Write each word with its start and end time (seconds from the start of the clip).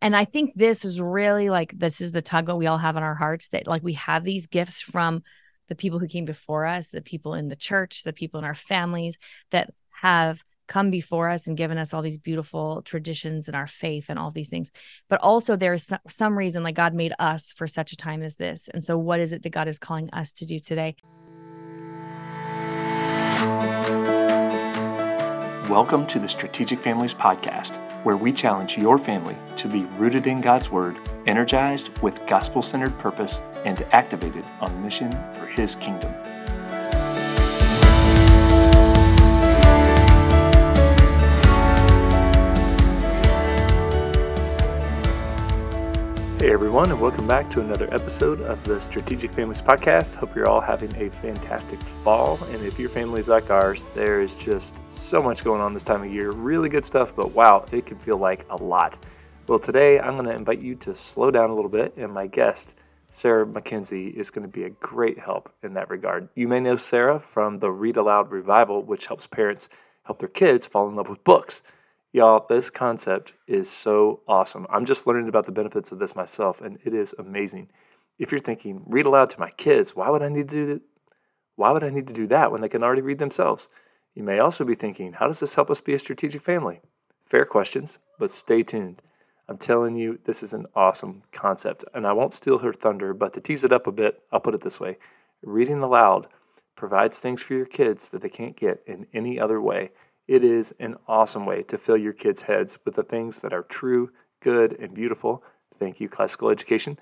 And 0.00 0.14
I 0.14 0.24
think 0.24 0.52
this 0.54 0.84
is 0.84 1.00
really 1.00 1.50
like 1.50 1.76
this 1.76 2.00
is 2.00 2.12
the 2.12 2.22
tug 2.22 2.48
we 2.50 2.66
all 2.66 2.78
have 2.78 2.96
in 2.96 3.02
our 3.02 3.14
hearts 3.14 3.48
that 3.48 3.66
like 3.66 3.82
we 3.82 3.94
have 3.94 4.24
these 4.24 4.46
gifts 4.46 4.80
from 4.80 5.22
the 5.68 5.74
people 5.74 5.98
who 5.98 6.08
came 6.08 6.24
before 6.24 6.64
us, 6.64 6.88
the 6.88 7.02
people 7.02 7.34
in 7.34 7.48
the 7.48 7.56
church, 7.56 8.04
the 8.04 8.12
people 8.12 8.38
in 8.38 8.44
our 8.44 8.54
families 8.54 9.18
that 9.50 9.72
have 9.90 10.42
come 10.66 10.90
before 10.90 11.28
us 11.28 11.46
and 11.46 11.56
given 11.56 11.78
us 11.78 11.92
all 11.92 12.02
these 12.02 12.18
beautiful 12.18 12.82
traditions 12.82 13.48
and 13.48 13.56
our 13.56 13.66
faith 13.66 14.06
and 14.08 14.18
all 14.18 14.30
these 14.30 14.50
things. 14.50 14.70
But 15.08 15.20
also 15.20 15.56
there's 15.56 15.90
some 16.08 16.38
reason 16.38 16.62
like 16.62 16.74
God 16.74 16.94
made 16.94 17.14
us 17.18 17.50
for 17.50 17.66
such 17.66 17.92
a 17.92 17.96
time 17.96 18.22
as 18.22 18.36
this. 18.36 18.68
And 18.72 18.84
so 18.84 18.96
what 18.96 19.18
is 19.18 19.32
it 19.32 19.42
that 19.42 19.50
God 19.50 19.66
is 19.66 19.78
calling 19.78 20.10
us 20.10 20.32
to 20.34 20.46
do 20.46 20.60
today? 20.60 20.94
Welcome 25.68 26.06
to 26.06 26.18
the 26.18 26.30
Strategic 26.30 26.80
Families 26.80 27.12
Podcast, 27.12 27.76
where 28.02 28.16
we 28.16 28.32
challenge 28.32 28.78
your 28.78 28.96
family 28.96 29.36
to 29.56 29.68
be 29.68 29.84
rooted 29.98 30.26
in 30.26 30.40
God's 30.40 30.70
Word, 30.70 30.96
energized 31.26 31.90
with 31.98 32.26
gospel 32.26 32.62
centered 32.62 32.98
purpose, 32.98 33.42
and 33.66 33.82
activated 33.92 34.46
on 34.62 34.82
mission 34.82 35.12
for 35.34 35.44
His 35.44 35.76
kingdom. 35.76 36.10
Hey 46.38 46.52
everyone, 46.52 46.92
and 46.92 47.00
welcome 47.00 47.26
back 47.26 47.50
to 47.50 47.60
another 47.60 47.92
episode 47.92 48.40
of 48.42 48.62
the 48.62 48.80
Strategic 48.80 49.32
Families 49.32 49.60
Podcast. 49.60 50.14
Hope 50.14 50.36
you're 50.36 50.46
all 50.46 50.60
having 50.60 50.94
a 50.94 51.10
fantastic 51.10 51.80
fall. 51.80 52.38
And 52.52 52.64
if 52.64 52.78
your 52.78 52.88
family 52.88 53.18
is 53.18 53.26
like 53.26 53.50
ours, 53.50 53.84
there 53.96 54.20
is 54.22 54.36
just 54.36 54.76
so 54.88 55.20
much 55.20 55.42
going 55.42 55.60
on 55.60 55.74
this 55.74 55.82
time 55.82 56.04
of 56.04 56.12
year. 56.12 56.30
Really 56.30 56.68
good 56.68 56.84
stuff, 56.84 57.12
but 57.16 57.32
wow, 57.32 57.66
it 57.72 57.86
can 57.86 57.98
feel 57.98 58.18
like 58.18 58.46
a 58.50 58.56
lot. 58.56 59.04
Well, 59.48 59.58
today 59.58 59.98
I'm 59.98 60.14
going 60.14 60.26
to 60.26 60.32
invite 60.32 60.60
you 60.60 60.76
to 60.76 60.94
slow 60.94 61.32
down 61.32 61.50
a 61.50 61.54
little 61.56 61.68
bit, 61.68 61.96
and 61.96 62.12
my 62.12 62.28
guest, 62.28 62.76
Sarah 63.10 63.44
McKenzie, 63.44 64.14
is 64.14 64.30
going 64.30 64.46
to 64.46 64.48
be 64.48 64.62
a 64.62 64.70
great 64.70 65.18
help 65.18 65.52
in 65.64 65.74
that 65.74 65.90
regard. 65.90 66.28
You 66.36 66.46
may 66.46 66.60
know 66.60 66.76
Sarah 66.76 67.18
from 67.18 67.58
the 67.58 67.72
Read 67.72 67.96
Aloud 67.96 68.30
Revival, 68.30 68.84
which 68.84 69.06
helps 69.06 69.26
parents 69.26 69.68
help 70.04 70.20
their 70.20 70.28
kids 70.28 70.66
fall 70.66 70.88
in 70.88 70.94
love 70.94 71.08
with 71.08 71.24
books. 71.24 71.62
Y'all, 72.12 72.46
this 72.48 72.70
concept 72.70 73.34
is 73.46 73.68
so 73.68 74.20
awesome. 74.26 74.66
I'm 74.70 74.86
just 74.86 75.06
learning 75.06 75.28
about 75.28 75.44
the 75.44 75.52
benefits 75.52 75.92
of 75.92 75.98
this 75.98 76.16
myself, 76.16 76.62
and 76.62 76.78
it 76.82 76.94
is 76.94 77.14
amazing. 77.18 77.68
If 78.18 78.32
you're 78.32 78.38
thinking, 78.38 78.82
read 78.86 79.04
aloud 79.04 79.28
to 79.30 79.40
my 79.40 79.50
kids, 79.50 79.94
why 79.94 80.08
would 80.08 80.22
I 80.22 80.30
need 80.30 80.48
to 80.48 80.54
do 80.54 80.66
that? 80.74 80.80
Why 81.56 81.70
would 81.70 81.84
I 81.84 81.90
need 81.90 82.06
to 82.06 82.14
do 82.14 82.26
that 82.28 82.50
when 82.50 82.62
they 82.62 82.68
can 82.68 82.82
already 82.82 83.02
read 83.02 83.18
themselves? 83.18 83.68
You 84.14 84.22
may 84.22 84.38
also 84.38 84.64
be 84.64 84.74
thinking, 84.74 85.12
how 85.12 85.26
does 85.26 85.38
this 85.38 85.54
help 85.54 85.70
us 85.70 85.82
be 85.82 85.92
a 85.92 85.98
strategic 85.98 86.40
family? 86.40 86.80
Fair 87.26 87.44
questions, 87.44 87.98
but 88.18 88.30
stay 88.30 88.62
tuned. 88.62 89.02
I'm 89.46 89.58
telling 89.58 89.94
you, 89.94 90.18
this 90.24 90.42
is 90.42 90.54
an 90.54 90.66
awesome 90.74 91.22
concept, 91.32 91.84
and 91.92 92.06
I 92.06 92.14
won't 92.14 92.32
steal 92.32 92.58
her 92.58 92.72
thunder, 92.72 93.12
but 93.12 93.34
to 93.34 93.40
tease 93.40 93.64
it 93.64 93.72
up 93.72 93.86
a 93.86 93.92
bit, 93.92 94.22
I'll 94.32 94.40
put 94.40 94.54
it 94.54 94.62
this 94.62 94.80
way 94.80 94.96
reading 95.42 95.82
aloud 95.82 96.26
provides 96.74 97.18
things 97.18 97.42
for 97.42 97.54
your 97.54 97.66
kids 97.66 98.08
that 98.08 98.22
they 98.22 98.28
can't 98.28 98.56
get 98.56 98.82
in 98.86 99.06
any 99.12 99.38
other 99.38 99.60
way. 99.60 99.90
It 100.28 100.44
is 100.44 100.74
an 100.78 100.96
awesome 101.08 101.46
way 101.46 101.62
to 101.64 101.78
fill 101.78 101.96
your 101.96 102.12
kids' 102.12 102.42
heads 102.42 102.78
with 102.84 102.94
the 102.94 103.02
things 103.02 103.40
that 103.40 103.54
are 103.54 103.62
true, 103.62 104.10
good, 104.40 104.78
and 104.78 104.92
beautiful. 104.92 105.42
Thank 105.78 106.00
you, 106.00 106.08
classical 106.08 106.50
education. 106.50 106.98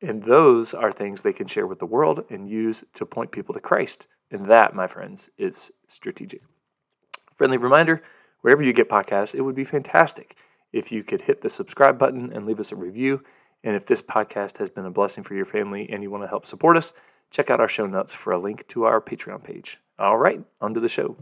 And 0.00 0.22
those 0.22 0.74
are 0.74 0.92
things 0.92 1.20
they 1.20 1.32
can 1.32 1.48
share 1.48 1.66
with 1.66 1.80
the 1.80 1.86
world 1.86 2.24
and 2.30 2.48
use 2.48 2.84
to 2.94 3.04
point 3.04 3.32
people 3.32 3.52
to 3.54 3.60
Christ. 3.60 4.06
And 4.30 4.46
that, 4.46 4.76
my 4.76 4.86
friends, 4.86 5.28
is 5.38 5.72
strategic. 5.88 6.42
Friendly 7.34 7.56
reminder 7.56 8.02
wherever 8.42 8.62
you 8.62 8.72
get 8.72 8.88
podcasts, 8.88 9.34
it 9.34 9.40
would 9.40 9.56
be 9.56 9.64
fantastic 9.64 10.36
if 10.72 10.92
you 10.92 11.02
could 11.02 11.22
hit 11.22 11.40
the 11.40 11.50
subscribe 11.50 11.98
button 11.98 12.32
and 12.32 12.46
leave 12.46 12.60
us 12.60 12.70
a 12.70 12.76
review. 12.76 13.24
And 13.64 13.74
if 13.74 13.86
this 13.86 14.02
podcast 14.02 14.58
has 14.58 14.70
been 14.70 14.86
a 14.86 14.90
blessing 14.90 15.24
for 15.24 15.34
your 15.34 15.46
family 15.46 15.88
and 15.90 16.02
you 16.02 16.10
want 16.10 16.22
to 16.22 16.28
help 16.28 16.46
support 16.46 16.76
us, 16.76 16.92
check 17.30 17.50
out 17.50 17.60
our 17.60 17.68
show 17.68 17.86
notes 17.86 18.12
for 18.12 18.32
a 18.32 18.38
link 18.38 18.68
to 18.68 18.84
our 18.84 19.00
Patreon 19.00 19.42
page. 19.42 19.78
All 19.98 20.16
right, 20.16 20.40
on 20.60 20.74
to 20.74 20.80
the 20.80 20.88
show. 20.88 21.16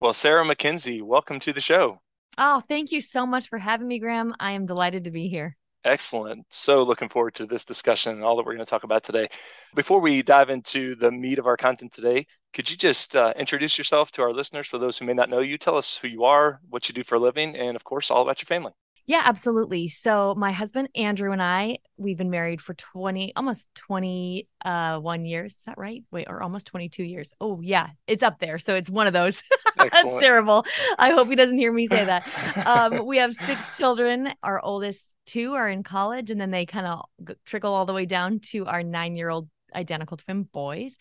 Well, 0.00 0.12
Sarah 0.12 0.44
McKenzie, 0.44 1.02
welcome 1.02 1.40
to 1.40 1.52
the 1.52 1.60
show. 1.60 2.00
Oh, 2.38 2.62
thank 2.68 2.92
you 2.92 3.00
so 3.00 3.26
much 3.26 3.48
for 3.48 3.58
having 3.58 3.88
me, 3.88 3.98
Graham. 3.98 4.32
I 4.38 4.52
am 4.52 4.64
delighted 4.64 5.04
to 5.04 5.10
be 5.10 5.26
here. 5.26 5.56
Excellent. 5.84 6.46
So 6.50 6.84
looking 6.84 7.08
forward 7.08 7.34
to 7.34 7.46
this 7.46 7.64
discussion 7.64 8.12
and 8.12 8.22
all 8.22 8.36
that 8.36 8.46
we're 8.46 8.54
going 8.54 8.64
to 8.64 8.70
talk 8.70 8.84
about 8.84 9.02
today. 9.02 9.28
Before 9.74 10.00
we 10.00 10.22
dive 10.22 10.50
into 10.50 10.94
the 10.94 11.10
meat 11.10 11.40
of 11.40 11.48
our 11.48 11.56
content 11.56 11.92
today, 11.92 12.28
could 12.52 12.70
you 12.70 12.76
just 12.76 13.16
uh, 13.16 13.32
introduce 13.36 13.76
yourself 13.76 14.12
to 14.12 14.22
our 14.22 14.32
listeners 14.32 14.68
for 14.68 14.78
those 14.78 14.98
who 14.98 15.04
may 15.04 15.14
not 15.14 15.30
know 15.30 15.40
you? 15.40 15.58
Tell 15.58 15.76
us 15.76 15.96
who 15.96 16.06
you 16.06 16.22
are, 16.22 16.60
what 16.68 16.88
you 16.88 16.94
do 16.94 17.02
for 17.02 17.16
a 17.16 17.20
living, 17.20 17.56
and 17.56 17.74
of 17.74 17.82
course, 17.82 18.08
all 18.08 18.22
about 18.22 18.40
your 18.40 18.46
family. 18.46 18.72
Yeah, 19.08 19.22
absolutely. 19.24 19.88
So 19.88 20.34
my 20.36 20.52
husband 20.52 20.90
Andrew 20.94 21.32
and 21.32 21.42
I, 21.42 21.78
we've 21.96 22.18
been 22.18 22.28
married 22.28 22.60
for 22.60 22.74
20 22.74 23.32
almost 23.34 23.74
21 23.74 24.44
uh, 24.66 25.24
years. 25.24 25.54
Is 25.54 25.62
that 25.64 25.78
right? 25.78 26.04
Wait, 26.10 26.26
or 26.28 26.42
almost 26.42 26.66
22 26.66 27.04
years. 27.04 27.32
Oh, 27.40 27.58
yeah. 27.62 27.88
It's 28.06 28.22
up 28.22 28.38
there. 28.38 28.58
So 28.58 28.74
it's 28.74 28.90
one 28.90 29.06
of 29.06 29.14
those. 29.14 29.42
That's 29.78 30.20
terrible. 30.20 30.66
I 30.98 31.12
hope 31.12 31.30
he 31.30 31.36
doesn't 31.36 31.56
hear 31.56 31.72
me 31.72 31.88
say 31.88 32.04
that. 32.04 32.66
Um, 32.66 33.06
we 33.06 33.16
have 33.16 33.32
six 33.32 33.78
children. 33.78 34.28
Our 34.42 34.60
oldest 34.62 35.02
two 35.24 35.54
are 35.54 35.70
in 35.70 35.84
college 35.84 36.30
and 36.30 36.38
then 36.38 36.50
they 36.50 36.66
kind 36.66 36.86
of 36.86 37.06
trickle 37.46 37.72
all 37.72 37.86
the 37.86 37.94
way 37.94 38.04
down 38.04 38.40
to 38.50 38.66
our 38.66 38.82
9-year-old 38.82 39.48
identical 39.74 40.18
twin 40.18 40.42
boys. 40.42 40.94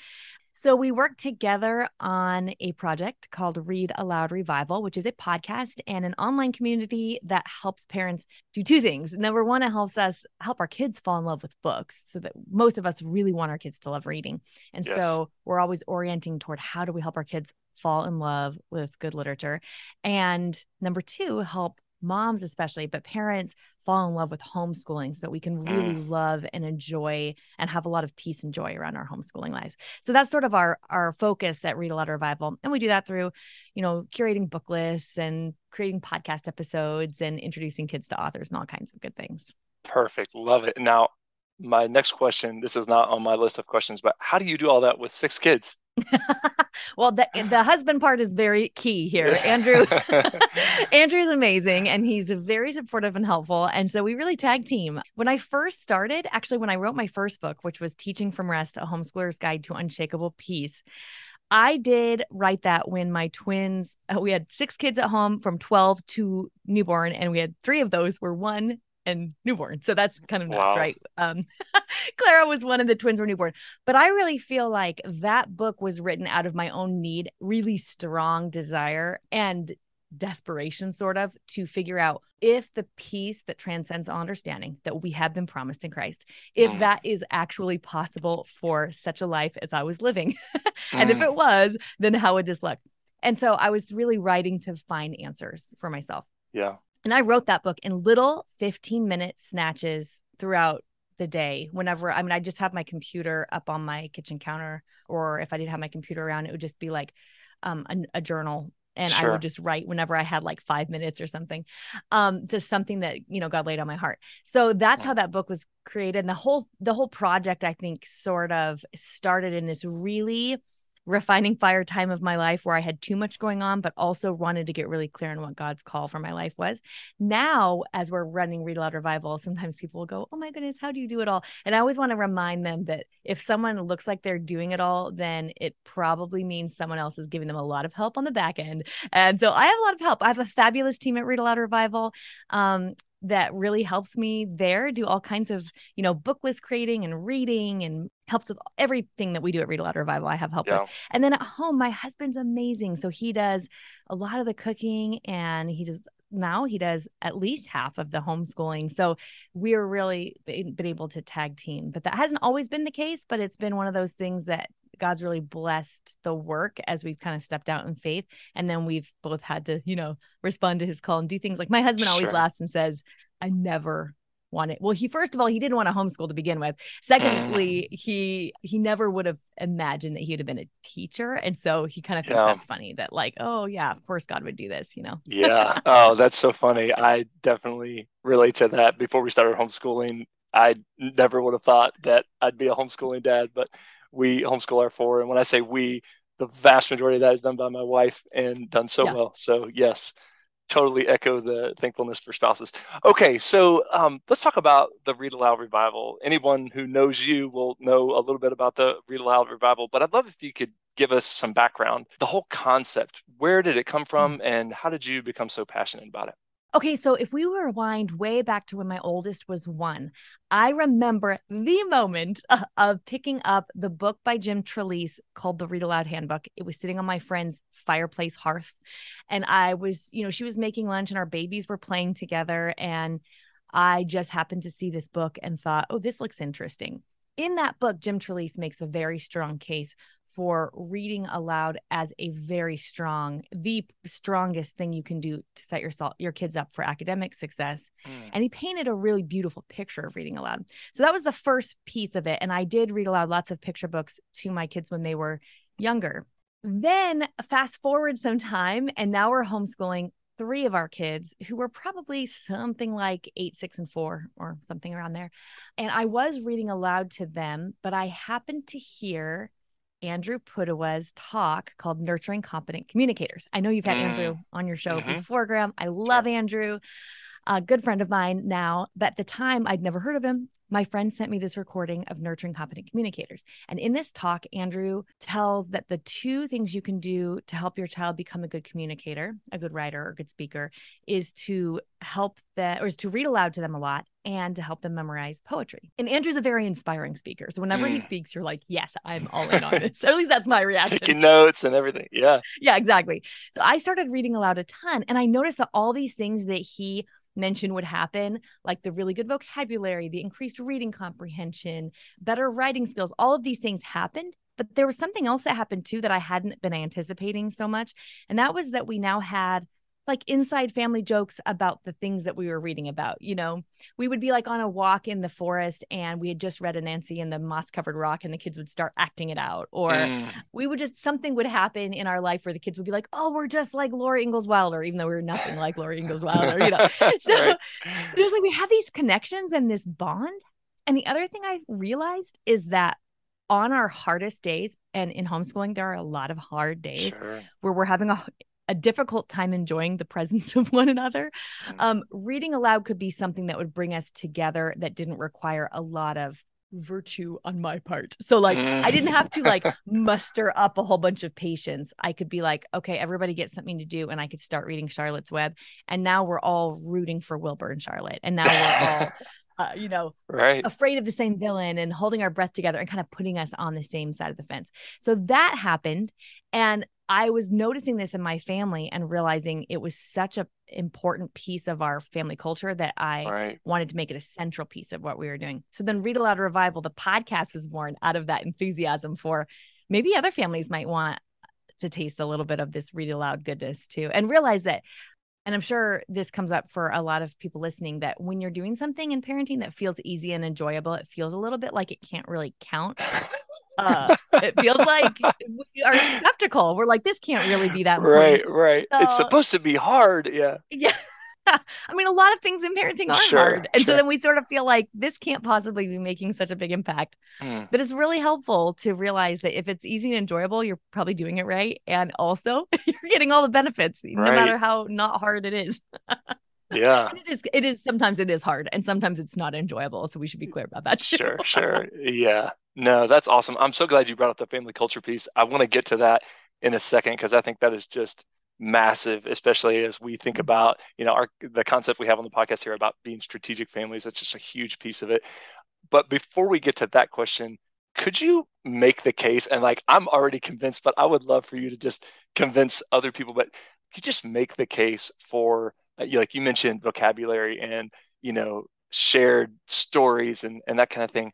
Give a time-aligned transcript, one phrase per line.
[0.59, 5.81] So we worked together on a project called Read Aloud Revival, which is a podcast
[5.85, 8.25] and an online community that helps parents
[8.55, 9.13] do two things.
[9.13, 12.31] Number one, it helps us help our kids fall in love with books so that
[12.49, 14.41] most of us really want our kids to love reading.
[14.73, 14.95] And yes.
[14.95, 17.53] so we're always orienting toward how do we help our kids
[17.83, 19.61] fall in love with good literature.
[20.03, 23.55] And number two, help moms especially but parents
[23.87, 26.09] fall in love with homeschooling so we can really mm.
[26.09, 29.77] love and enjoy and have a lot of peace and joy around our homeschooling lives.
[30.03, 32.57] So that's sort of our our focus at read aloud revival.
[32.63, 33.31] And we do that through
[33.73, 38.57] you know curating book lists and creating podcast episodes and introducing kids to authors and
[38.57, 39.53] all kinds of good things.
[39.85, 40.35] Perfect.
[40.35, 40.77] Love it.
[40.77, 41.07] Now
[41.59, 44.57] my next question this is not on my list of questions but how do you
[44.57, 45.77] do all that with six kids
[46.97, 49.39] well, the the husband part is very key here.
[49.43, 49.85] Andrew
[50.91, 53.65] Andrew is amazing and he's very supportive and helpful.
[53.65, 55.01] And so we really tag team.
[55.15, 58.49] When I first started, actually when I wrote my first book, which was Teaching from
[58.49, 60.83] Rest, a homeschooler's guide to unshakable peace,
[61.49, 66.05] I did write that when my twins, we had six kids at home from 12
[66.07, 69.81] to newborn, and we had three of those were one and newborn.
[69.81, 70.81] So that's kind of nuts, wow.
[70.81, 70.97] right?
[71.17, 71.45] Um,
[72.17, 73.53] Clara was one of the twins were newborn.
[73.85, 77.77] But I really feel like that book was written out of my own need, really
[77.77, 79.71] strong desire and
[80.15, 85.11] desperation, sort of, to figure out if the peace that transcends all understanding that we
[85.11, 86.79] have been promised in Christ, if mm.
[86.79, 90.35] that is actually possible for such a life as I was living.
[90.93, 91.15] and mm.
[91.15, 92.79] if it was, then how would this look?
[93.23, 96.25] And so I was really writing to find answers for myself.
[96.53, 96.75] Yeah.
[97.07, 100.83] And I wrote that book in little 15 minute snatches throughout
[101.17, 104.83] the day whenever i mean i just have my computer up on my kitchen counter
[105.07, 107.11] or if i didn't have my computer around it would just be like
[107.63, 109.29] um, a, a journal and sure.
[109.29, 111.65] i would just write whenever i had like five minutes or something
[112.11, 115.31] um just something that you know god laid on my heart so that's how that
[115.31, 119.65] book was created and the whole the whole project i think sort of started in
[119.65, 120.57] this really
[121.07, 124.33] refining fire time of my life where I had too much going on, but also
[124.33, 126.81] wanted to get really clear on what God's call for my life was.
[127.19, 130.91] Now, as we're running Read Aloud Revival, sometimes people will go, Oh my goodness, how
[130.91, 131.43] do you do it all?
[131.65, 134.79] And I always want to remind them that if someone looks like they're doing it
[134.79, 138.25] all, then it probably means someone else is giving them a lot of help on
[138.25, 138.85] the back end.
[139.13, 140.21] And so I have a lot of help.
[140.21, 142.13] I have a fabulous team at Read Aloud Revival.
[142.49, 145.65] Um, that really helps me there do all kinds of
[145.95, 149.67] you know book list creating and reading and helps with everything that we do at
[149.67, 150.81] read aloud revival i have help yeah.
[150.81, 153.67] with and then at home my husband's amazing so he does
[154.09, 158.11] a lot of the cooking and he does now he does at least half of
[158.11, 158.93] the homeschooling.
[158.93, 159.17] So
[159.53, 163.39] we're really been able to tag team but that hasn't always been the case but
[163.39, 167.35] it's been one of those things that God's really blessed the work as we've kind
[167.35, 168.25] of stepped out in faith.
[168.55, 171.59] And then we've both had to, you know, respond to his call and do things.
[171.59, 173.01] Like my husband always laughs and says,
[173.41, 174.13] I never
[174.51, 177.87] wanted well he first of all he didn't want to homeschool to begin with secondly
[177.91, 177.99] mm.
[177.99, 181.85] he he never would have imagined that he would have been a teacher and so
[181.85, 182.45] he kind of thinks yeah.
[182.45, 185.79] that's funny that like oh yeah of course god would do this you know yeah
[185.85, 191.41] oh that's so funny i definitely relate to that before we started homeschooling i never
[191.41, 193.67] would have thought that i'd be a homeschooling dad but
[194.11, 195.19] we homeschool our four.
[195.19, 196.01] And when I say we,
[196.39, 199.13] the vast majority of that is done by my wife and done so yeah.
[199.13, 199.33] well.
[199.35, 200.13] So yes,
[200.67, 202.71] totally echo the thankfulness for spouses.
[203.05, 206.17] Okay, so um, let's talk about the Read Aloud Revival.
[206.23, 210.01] Anyone who knows you will know a little bit about the Read Aloud Revival, but
[210.01, 213.21] I'd love if you could give us some background, the whole concept.
[213.37, 214.41] Where did it come from, mm.
[214.43, 216.35] and how did you become so passionate about it?
[216.75, 220.11] Okay, so if we rewind way back to when my oldest was one,
[220.51, 222.41] I remember the moment
[222.77, 226.45] of picking up the book by Jim Trelease called The Read Aloud Handbook.
[226.57, 228.73] It was sitting on my friend's fireplace hearth.
[229.29, 232.73] And I was, you know, she was making lunch and our babies were playing together.
[232.77, 233.21] And
[233.73, 237.01] I just happened to see this book and thought, oh, this looks interesting.
[237.37, 239.95] In that book, Jim Trelease makes a very strong case
[240.37, 245.81] for reading aloud as a very strong, the strongest thing you can do to set
[245.81, 247.83] yourself your kids up for academic success.
[248.05, 248.29] Mm.
[248.33, 250.65] And he painted a really beautiful picture of reading aloud.
[250.93, 252.37] So that was the first piece of it.
[252.39, 255.41] And I did read aloud lots of picture books to my kids when they were
[255.79, 256.27] younger.
[256.63, 261.69] Then fast forward some time, and now we're homeschooling three of our kids who were
[261.69, 265.31] probably something like eight, six, and four, or something around there.
[265.79, 269.49] And I was reading aloud to them, but I happened to hear
[270.01, 273.47] Andrew Pudewa's talk called Nurturing Competent Communicators.
[273.51, 274.09] I know you've had mm.
[274.09, 275.15] Andrew on your show mm-hmm.
[275.15, 275.73] before, Graham.
[275.77, 276.27] I love.
[276.27, 276.79] Andrew,
[277.47, 278.87] a good friend of mine now.
[278.95, 280.49] But at the time, I'd never heard of him.
[280.69, 283.43] My friend sent me this recording of Nurturing Competent Communicators.
[283.69, 287.77] And in this talk, Andrew tells that the two things you can do to help
[287.77, 290.71] your child become a good communicator, a good writer, or a good speaker
[291.07, 294.61] is to help them or is to read aloud to them a lot and to
[294.61, 295.89] help them memorize poetry.
[295.97, 297.47] And Andrew's a very inspiring speaker.
[297.49, 297.91] So whenever mm.
[297.91, 300.03] he speaks, you're like, yes, I'm all in on this.
[300.03, 300.97] or at least that's my reaction.
[300.97, 302.07] Taking notes and everything.
[302.11, 302.41] Yeah.
[302.59, 303.23] Yeah, exactly.
[303.55, 306.59] So I started reading aloud a ton and I noticed that all these things that
[306.59, 312.85] he mentioned would happen, like the really good vocabulary, the increased reading comprehension, better writing
[312.85, 314.35] skills, all of these things happened.
[314.57, 317.93] But there was something else that happened too that I hadn't been anticipating so much.
[318.27, 319.65] And that was that we now had
[320.07, 323.21] like inside family jokes about the things that we were reading about.
[323.21, 323.63] You know,
[323.97, 326.75] we would be like on a walk in the forest and we had just read
[326.75, 329.67] Anansi and the moss covered rock and the kids would start acting it out.
[329.71, 330.29] Or mm.
[330.53, 333.07] we would just, something would happen in our life where the kids would be like,
[333.11, 336.23] oh, we're just like Laura Ingalls Wilder, even though we are nothing like Laura Ingalls
[336.23, 336.87] Wilder, you know.
[337.19, 337.57] So right.
[337.85, 340.41] it was like we had these connections and this bond.
[340.85, 342.97] And the other thing I realized is that
[343.49, 347.41] on our hardest days, and in homeschooling, there are a lot of hard days sure.
[347.61, 348.25] where we're having a
[348.67, 351.31] a difficult time enjoying the presence of one another.
[351.67, 351.75] Mm.
[351.79, 355.81] Um, reading aloud could be something that would bring us together that didn't require a
[355.81, 356.43] lot of
[356.73, 358.15] virtue on my part.
[358.21, 361.93] So like I didn't have to like muster up a whole bunch of patience.
[361.97, 364.87] I could be like, okay, everybody gets something to do and I could start reading
[364.87, 365.55] Charlotte's Web.
[365.87, 368.19] And now we're all rooting for Wilbur and Charlotte.
[368.21, 369.11] And now we're all
[369.59, 370.63] uh, you know, right.
[370.65, 373.51] afraid of the same villain and holding our breath together and kind of putting us
[373.57, 374.69] on the same side of the fence.
[375.01, 376.11] So that happened.
[376.53, 381.33] And I was noticing this in my family and realizing it was such a important
[381.33, 383.59] piece of our family culture that I right.
[383.63, 385.63] wanted to make it a central piece of what we were doing.
[385.71, 389.47] So then Read Aloud Revival, the podcast was born out of that enthusiasm for
[389.89, 391.19] maybe other families might want
[391.79, 394.83] to taste a little bit of this read aloud goodness too and realize that
[395.47, 398.51] and I'm sure this comes up for a lot of people listening that when you're
[398.51, 401.89] doing something in parenting that feels easy and enjoyable, it feels a little bit like
[401.89, 402.99] it can't really count.
[403.77, 406.75] Uh, it feels like we are skeptical.
[406.75, 408.01] We're like, this can't really be that.
[408.01, 408.87] Right, right.
[408.91, 410.29] So, it's supposed to be hard.
[410.33, 410.57] Yeah.
[410.69, 410.97] Yeah.
[411.47, 413.69] I mean, a lot of things in parenting are sure, hard.
[413.73, 413.93] And sure.
[413.93, 416.71] so then we sort of feel like this can't possibly be making such a big
[416.71, 417.15] impact.
[417.41, 417.69] Mm.
[417.71, 421.37] But it's really helpful to realize that if it's easy and enjoyable, you're probably doing
[421.37, 421.81] it right.
[421.87, 424.15] And also, you're getting all the benefits, right.
[424.15, 425.81] no matter how not hard it is.
[426.71, 427.09] yeah.
[427.09, 430.07] And it is, it is, sometimes it is hard and sometimes it's not enjoyable.
[430.07, 431.17] So we should be clear about that too.
[431.17, 431.87] Sure, sure.
[431.99, 432.51] Yeah.
[432.75, 433.57] No, that's awesome.
[433.59, 435.27] I'm so glad you brought up the family culture piece.
[435.35, 436.21] I want to get to that
[436.61, 438.23] in a second because I think that is just
[438.59, 442.31] massive especially as we think about you know our the concept we have on the
[442.31, 445.23] podcast here about being strategic families that's just a huge piece of it.
[445.89, 447.57] But before we get to that question
[447.95, 451.57] could you make the case and like i'm already convinced but i would love for
[451.57, 453.49] you to just convince other people but
[453.95, 459.53] you just make the case for uh, like you mentioned vocabulary and you know shared
[459.67, 461.31] stories and and that kind of thing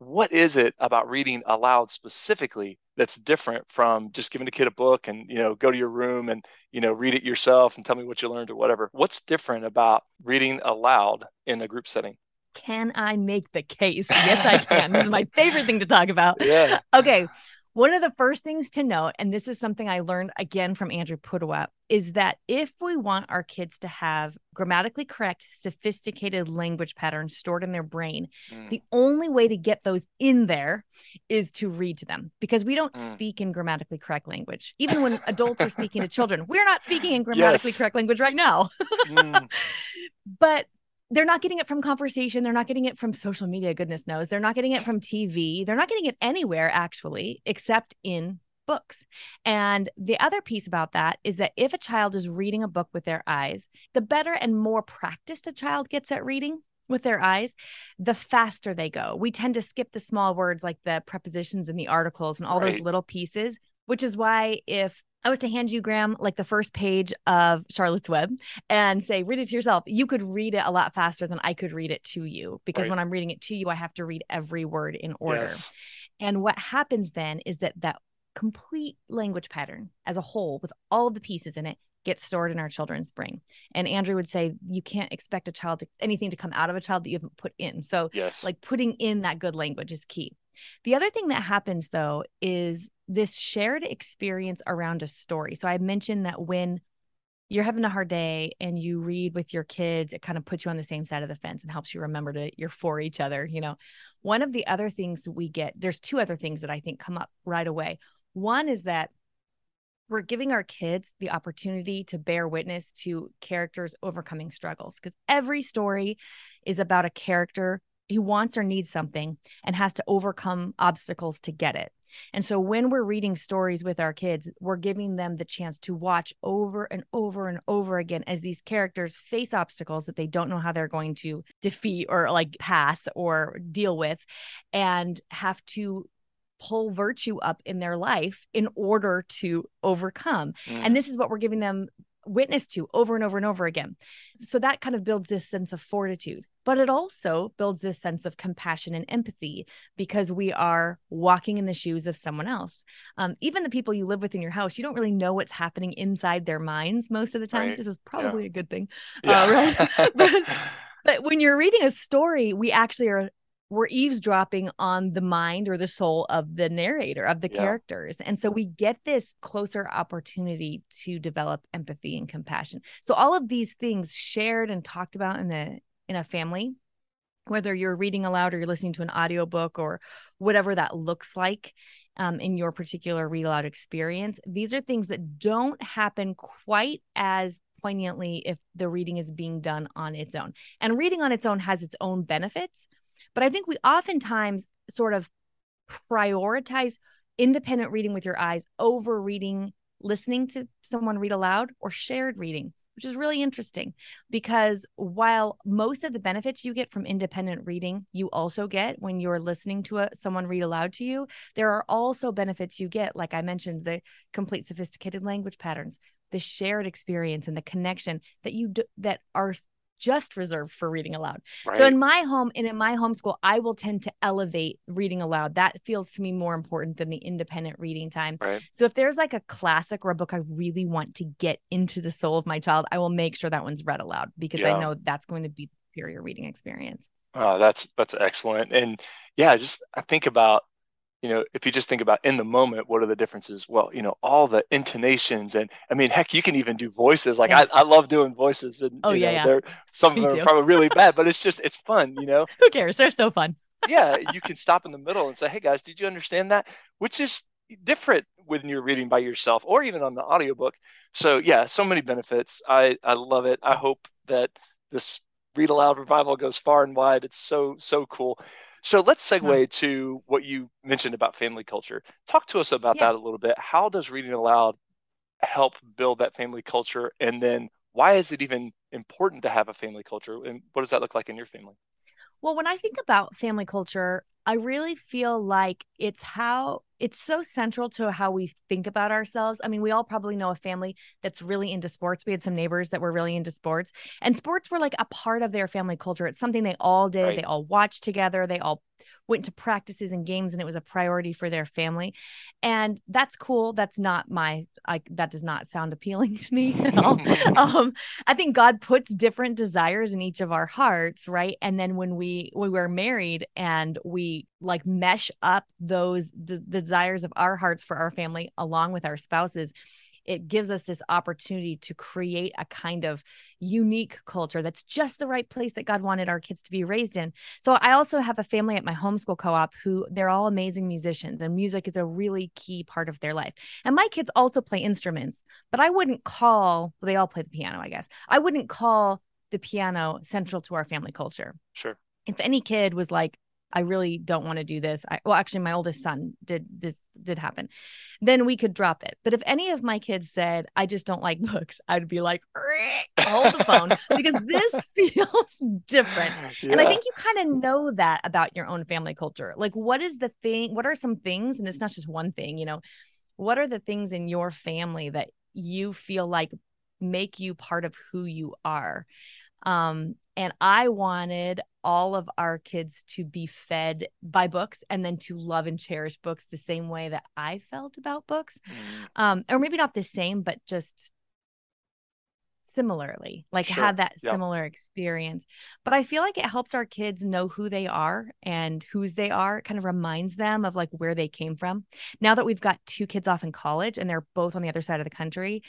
[0.00, 4.70] what is it about reading aloud specifically that's different from just giving a kid a
[4.70, 7.84] book and you know go to your room and you know read it yourself and
[7.84, 8.88] tell me what you learned or whatever?
[8.92, 12.16] What's different about reading aloud in a group setting?
[12.54, 14.08] Can i make the case?
[14.10, 14.92] Yes i can.
[14.92, 16.38] This is my favorite thing to talk about.
[16.44, 16.80] Yeah.
[16.94, 17.28] Okay
[17.80, 20.90] one of the first things to note, and this is something I learned again from
[20.90, 26.94] Andrew Pudewa, is that if we want our kids to have grammatically correct, sophisticated language
[26.94, 28.68] patterns stored in their brain, mm.
[28.68, 30.84] the only way to get those in there
[31.30, 33.12] is to read to them because we don't mm.
[33.12, 34.74] speak in grammatically correct language.
[34.78, 37.78] Even when adults are speaking to children, we're not speaking in grammatically yes.
[37.78, 38.68] correct language right now.
[39.06, 39.50] mm.
[40.38, 40.66] But
[41.10, 42.44] they're not getting it from conversation.
[42.44, 44.28] They're not getting it from social media, goodness knows.
[44.28, 45.66] They're not getting it from TV.
[45.66, 49.04] They're not getting it anywhere, actually, except in books.
[49.44, 52.88] And the other piece about that is that if a child is reading a book
[52.92, 57.20] with their eyes, the better and more practiced a child gets at reading with their
[57.20, 57.54] eyes,
[57.98, 59.16] the faster they go.
[59.18, 62.60] We tend to skip the small words like the prepositions and the articles and all
[62.60, 62.72] right.
[62.72, 66.44] those little pieces, which is why if I was to hand you, Graham, like the
[66.44, 68.30] first page of Charlotte's Web
[68.68, 71.52] and say, read it to yourself, you could read it a lot faster than I
[71.52, 72.60] could read it to you.
[72.64, 72.90] Because right.
[72.90, 75.42] when I'm reading it to you, I have to read every word in order.
[75.42, 75.72] Yes.
[76.20, 78.00] And what happens then is that that
[78.34, 82.50] complete language pattern as a whole, with all of the pieces in it, gets stored
[82.50, 83.42] in our children's brain.
[83.74, 86.76] And Andrew would say, you can't expect a child to anything to come out of
[86.76, 87.82] a child that you haven't put in.
[87.82, 88.42] So, yes.
[88.42, 90.34] like putting in that good language is key.
[90.84, 95.54] The other thing that happens though is this shared experience around a story.
[95.54, 96.80] So I mentioned that when
[97.48, 100.64] you're having a hard day and you read with your kids, it kind of puts
[100.64, 103.00] you on the same side of the fence and helps you remember to you're for
[103.00, 103.44] each other.
[103.44, 103.76] You know,
[104.22, 107.18] one of the other things we get, there's two other things that I think come
[107.18, 107.98] up right away.
[108.32, 109.10] One is that
[110.08, 115.62] we're giving our kids the opportunity to bear witness to characters overcoming struggles because every
[115.62, 116.18] story
[116.64, 121.52] is about a character who wants or needs something and has to overcome obstacles to
[121.52, 121.92] get it.
[122.32, 125.94] And so when we're reading stories with our kids, we're giving them the chance to
[125.94, 130.48] watch over and over and over again as these characters face obstacles that they don't
[130.48, 134.18] know how they're going to defeat or like pass or deal with
[134.72, 136.08] and have to
[136.60, 140.52] pull virtue up in their life in order to overcome.
[140.66, 140.80] Mm.
[140.84, 141.86] And this is what we're giving them
[142.26, 143.96] witness to over and over and over again.
[144.40, 148.26] So that kind of builds this sense of fortitude, but it also builds this sense
[148.26, 152.82] of compassion and empathy because we are walking in the shoes of someone else.
[153.16, 155.52] Um, even the people you live with in your house, you don't really know what's
[155.52, 157.70] happening inside their minds most of the time.
[157.70, 157.76] Right.
[157.76, 158.48] This is probably yeah.
[158.48, 158.88] a good thing,
[159.24, 159.42] yeah.
[159.42, 159.90] uh, right?
[160.14, 160.42] but,
[161.04, 163.30] but when you're reading a story, we actually are
[163.70, 167.56] we're eavesdropping on the mind or the soul of the narrator of the yeah.
[167.56, 173.36] characters and so we get this closer opportunity to develop empathy and compassion so all
[173.36, 175.78] of these things shared and talked about in the
[176.10, 176.74] in a family
[177.46, 180.00] whether you're reading aloud or you're listening to an audiobook or
[180.38, 181.72] whatever that looks like
[182.18, 187.60] um, in your particular read aloud experience these are things that don't happen quite as
[187.82, 190.52] poignantly if the reading is being done on its own.
[190.82, 192.86] And reading on its own has its own benefits
[193.34, 195.28] but I think we oftentimes sort of
[196.10, 196.94] prioritize
[197.38, 202.72] independent reading with your eyes over reading, listening to someone read aloud or shared reading,
[203.00, 203.94] which is really interesting
[204.28, 209.20] because while most of the benefits you get from independent reading, you also get when
[209.20, 211.26] you're listening to a, someone read aloud to you,
[211.56, 214.02] there are also benefits you get, like I mentioned, the
[214.34, 215.98] complete sophisticated language patterns,
[216.30, 219.54] the shared experience and the connection that you do, that are
[220.00, 221.42] just reserved for reading aloud.
[221.64, 221.78] Right.
[221.78, 225.54] So in my home and in my homeschool, I will tend to elevate reading aloud.
[225.54, 228.38] That feels to me more important than the independent reading time.
[228.40, 228.62] Right.
[228.72, 232.00] So if there's like a classic or a book I really want to get into
[232.00, 234.74] the soul of my child, I will make sure that one's read aloud because yeah.
[234.74, 237.08] I know that's going to be the superior reading experience.
[237.34, 238.72] Oh, that's that's excellent.
[238.72, 239.00] And
[239.36, 240.62] yeah, just I think about
[241.22, 243.68] you know, if you just think about in the moment, what are the differences?
[243.68, 247.38] Well, you know, all the intonations and I mean, heck, you can even do voices.
[247.38, 247.64] Like Yeah.
[247.72, 249.44] I, I love doing voices and Oh, you yeah, know, yeah.
[249.44, 249.62] they're
[249.92, 250.40] some of them too.
[250.40, 252.46] are probably really bad, but it's just it's fun, you know.
[252.60, 252.96] Who cares?
[252.96, 253.56] They're so fun.
[253.86, 256.66] Yeah, you can stop in the middle and say, Hey guys, did you understand that?
[256.98, 257.42] Which is
[257.84, 260.74] different when you're reading by yourself or even on the audiobook.
[261.14, 262.62] So yeah, so many benefits.
[262.68, 263.60] I, I love it.
[263.62, 264.50] I hope that
[264.90, 265.20] this
[265.56, 267.24] read aloud revival goes far and wide.
[267.24, 268.38] It's so, so cool.
[268.82, 272.02] So let's segue to what you mentioned about family culture.
[272.26, 273.00] Talk to us about Yeah.
[273.00, 273.54] that a little bit.
[273.58, 274.76] How does reading aloud
[275.42, 277.12] help build that family culture?
[277.20, 280.44] And then why is it even important to have a family culture?
[280.44, 281.76] And what does that look like in your family?
[282.42, 287.42] Well, when I think about family culture, I really feel like it's how it's so
[287.42, 289.60] central to how we think about ourselves.
[289.64, 292.26] I mean, we all probably know a family that's really into sports.
[292.26, 295.42] We had some neighbors that were really into sports, and sports were like a part
[295.42, 296.26] of their family culture.
[296.26, 297.22] It's something they all did.
[297.22, 297.36] Right.
[297.36, 298.46] They all watched together.
[298.46, 298.82] They all
[299.26, 302.12] went to practices and games, and it was a priority for their family.
[302.62, 303.72] And that's cool.
[303.72, 307.20] That's not my, I, that does not sound appealing to me at all
[307.56, 307.92] um
[308.26, 312.16] i think god puts different desires in each of our hearts right and then when
[312.16, 314.29] we when we're married and we
[314.60, 319.72] like mesh up those desires of our hearts for our family along with our spouses
[320.24, 323.22] it gives us this opportunity to create a kind of
[323.58, 327.16] unique culture that's just the right place that God wanted our kids to be raised
[327.16, 327.32] in.
[327.64, 331.40] So I also have a family at my homeschool co-op who they're all amazing musicians
[331.42, 333.54] and music is a really key part of their life.
[333.84, 337.50] And my kids also play instruments, but I wouldn't call well, they all play the
[337.50, 338.08] piano, I guess.
[338.28, 339.20] I wouldn't call
[339.50, 341.98] the piano central to our family culture Sure.
[342.26, 343.36] if any kid was like
[343.72, 345.04] i really don't want to do this.
[345.10, 347.68] I, well actually my oldest son did this did happen.
[348.22, 349.18] Then we could drop it.
[349.24, 352.42] But if any of my kids said i just don't like books i'd be like
[353.18, 356.34] hold the phone because this feels different.
[356.62, 359.54] And i think you kind of know that about your own family culture.
[359.56, 362.58] Like what is the thing what are some things and it's not just one thing
[362.58, 362.80] you know
[363.36, 366.50] what are the things in your family that you feel like
[367.00, 369.06] make you part of who you are?
[369.64, 375.16] Um and i wanted all of our kids to be fed by books and then
[375.16, 379.44] to love and cherish books the same way that i felt about books Mm, um
[379.48, 381.12] or maybe not the same but just
[382.66, 383.84] similarly like Sure.
[383.84, 384.30] have that Yeah.
[384.30, 385.44] similar experience
[385.84, 389.30] but i feel like it helps our kids know who they are and whose they
[389.30, 391.84] are it kind of reminds them of like where they came from
[392.20, 394.82] now that we've got two kids off in college and they're both on the other
[394.82, 395.62] side of the country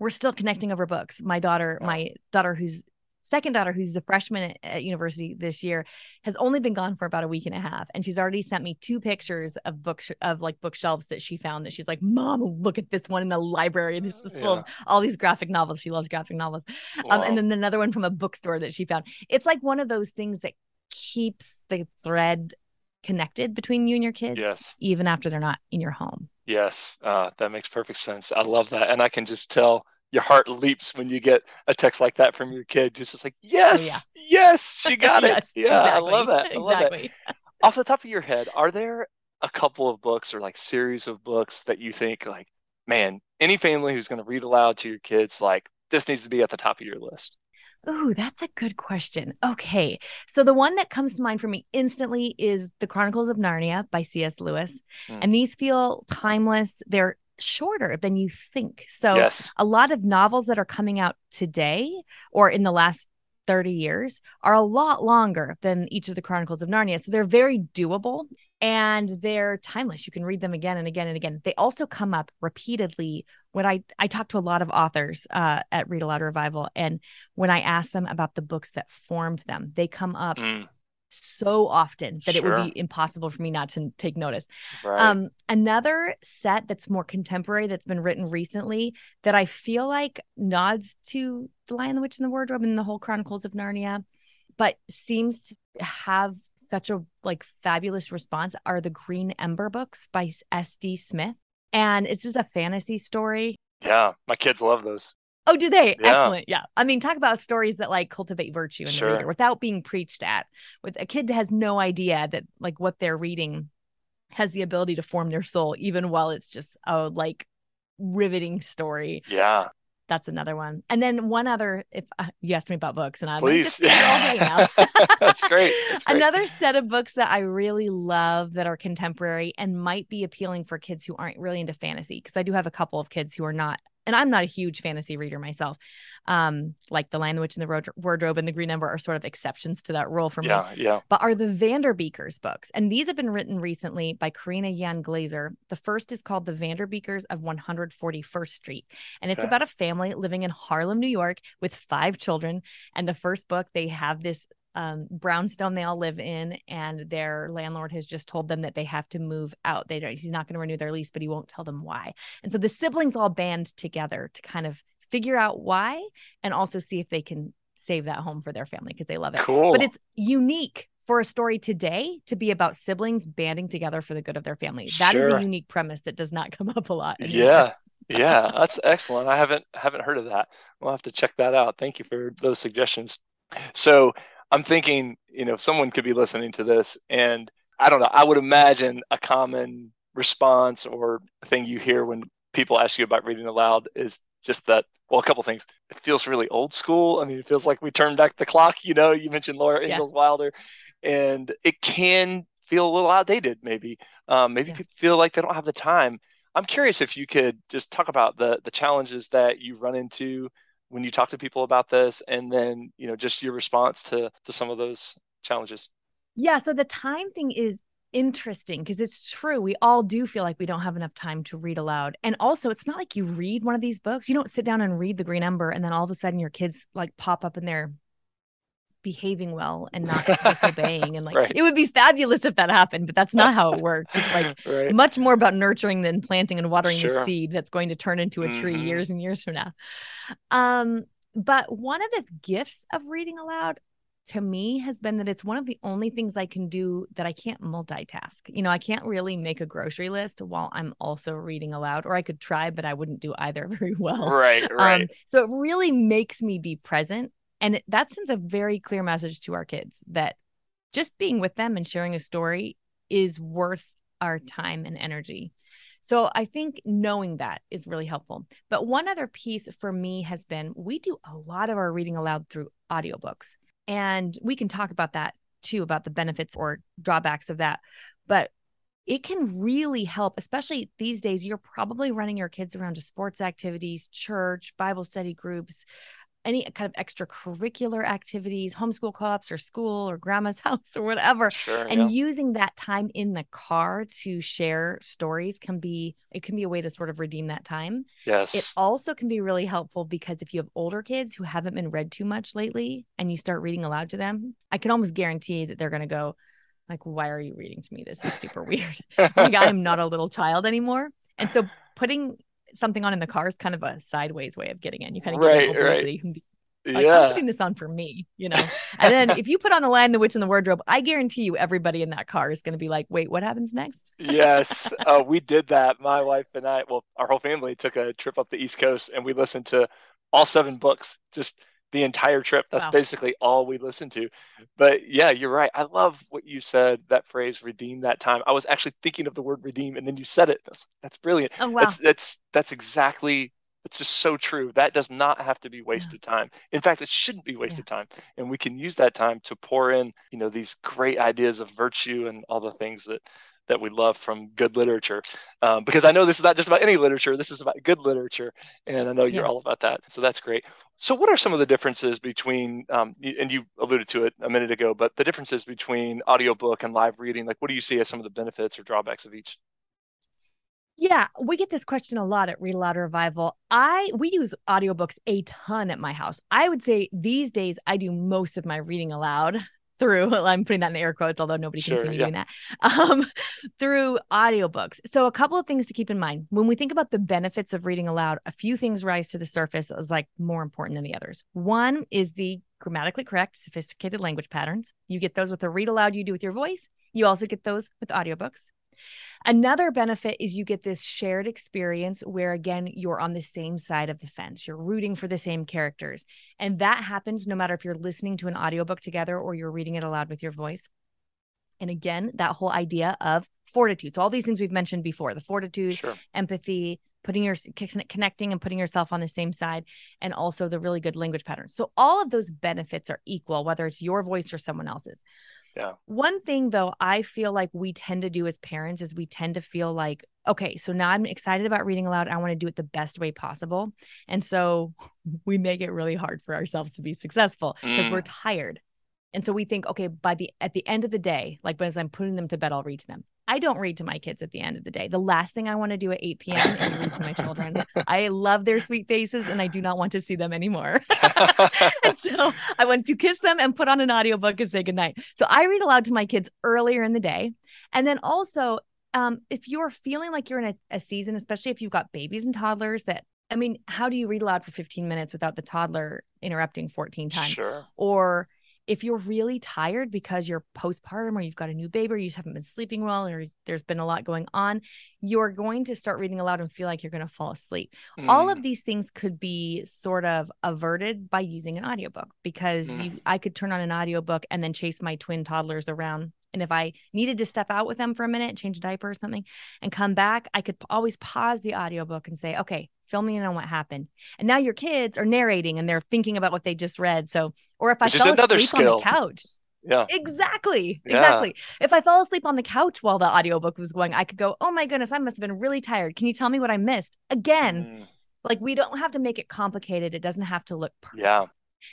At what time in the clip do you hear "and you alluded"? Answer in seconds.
363.22-364.08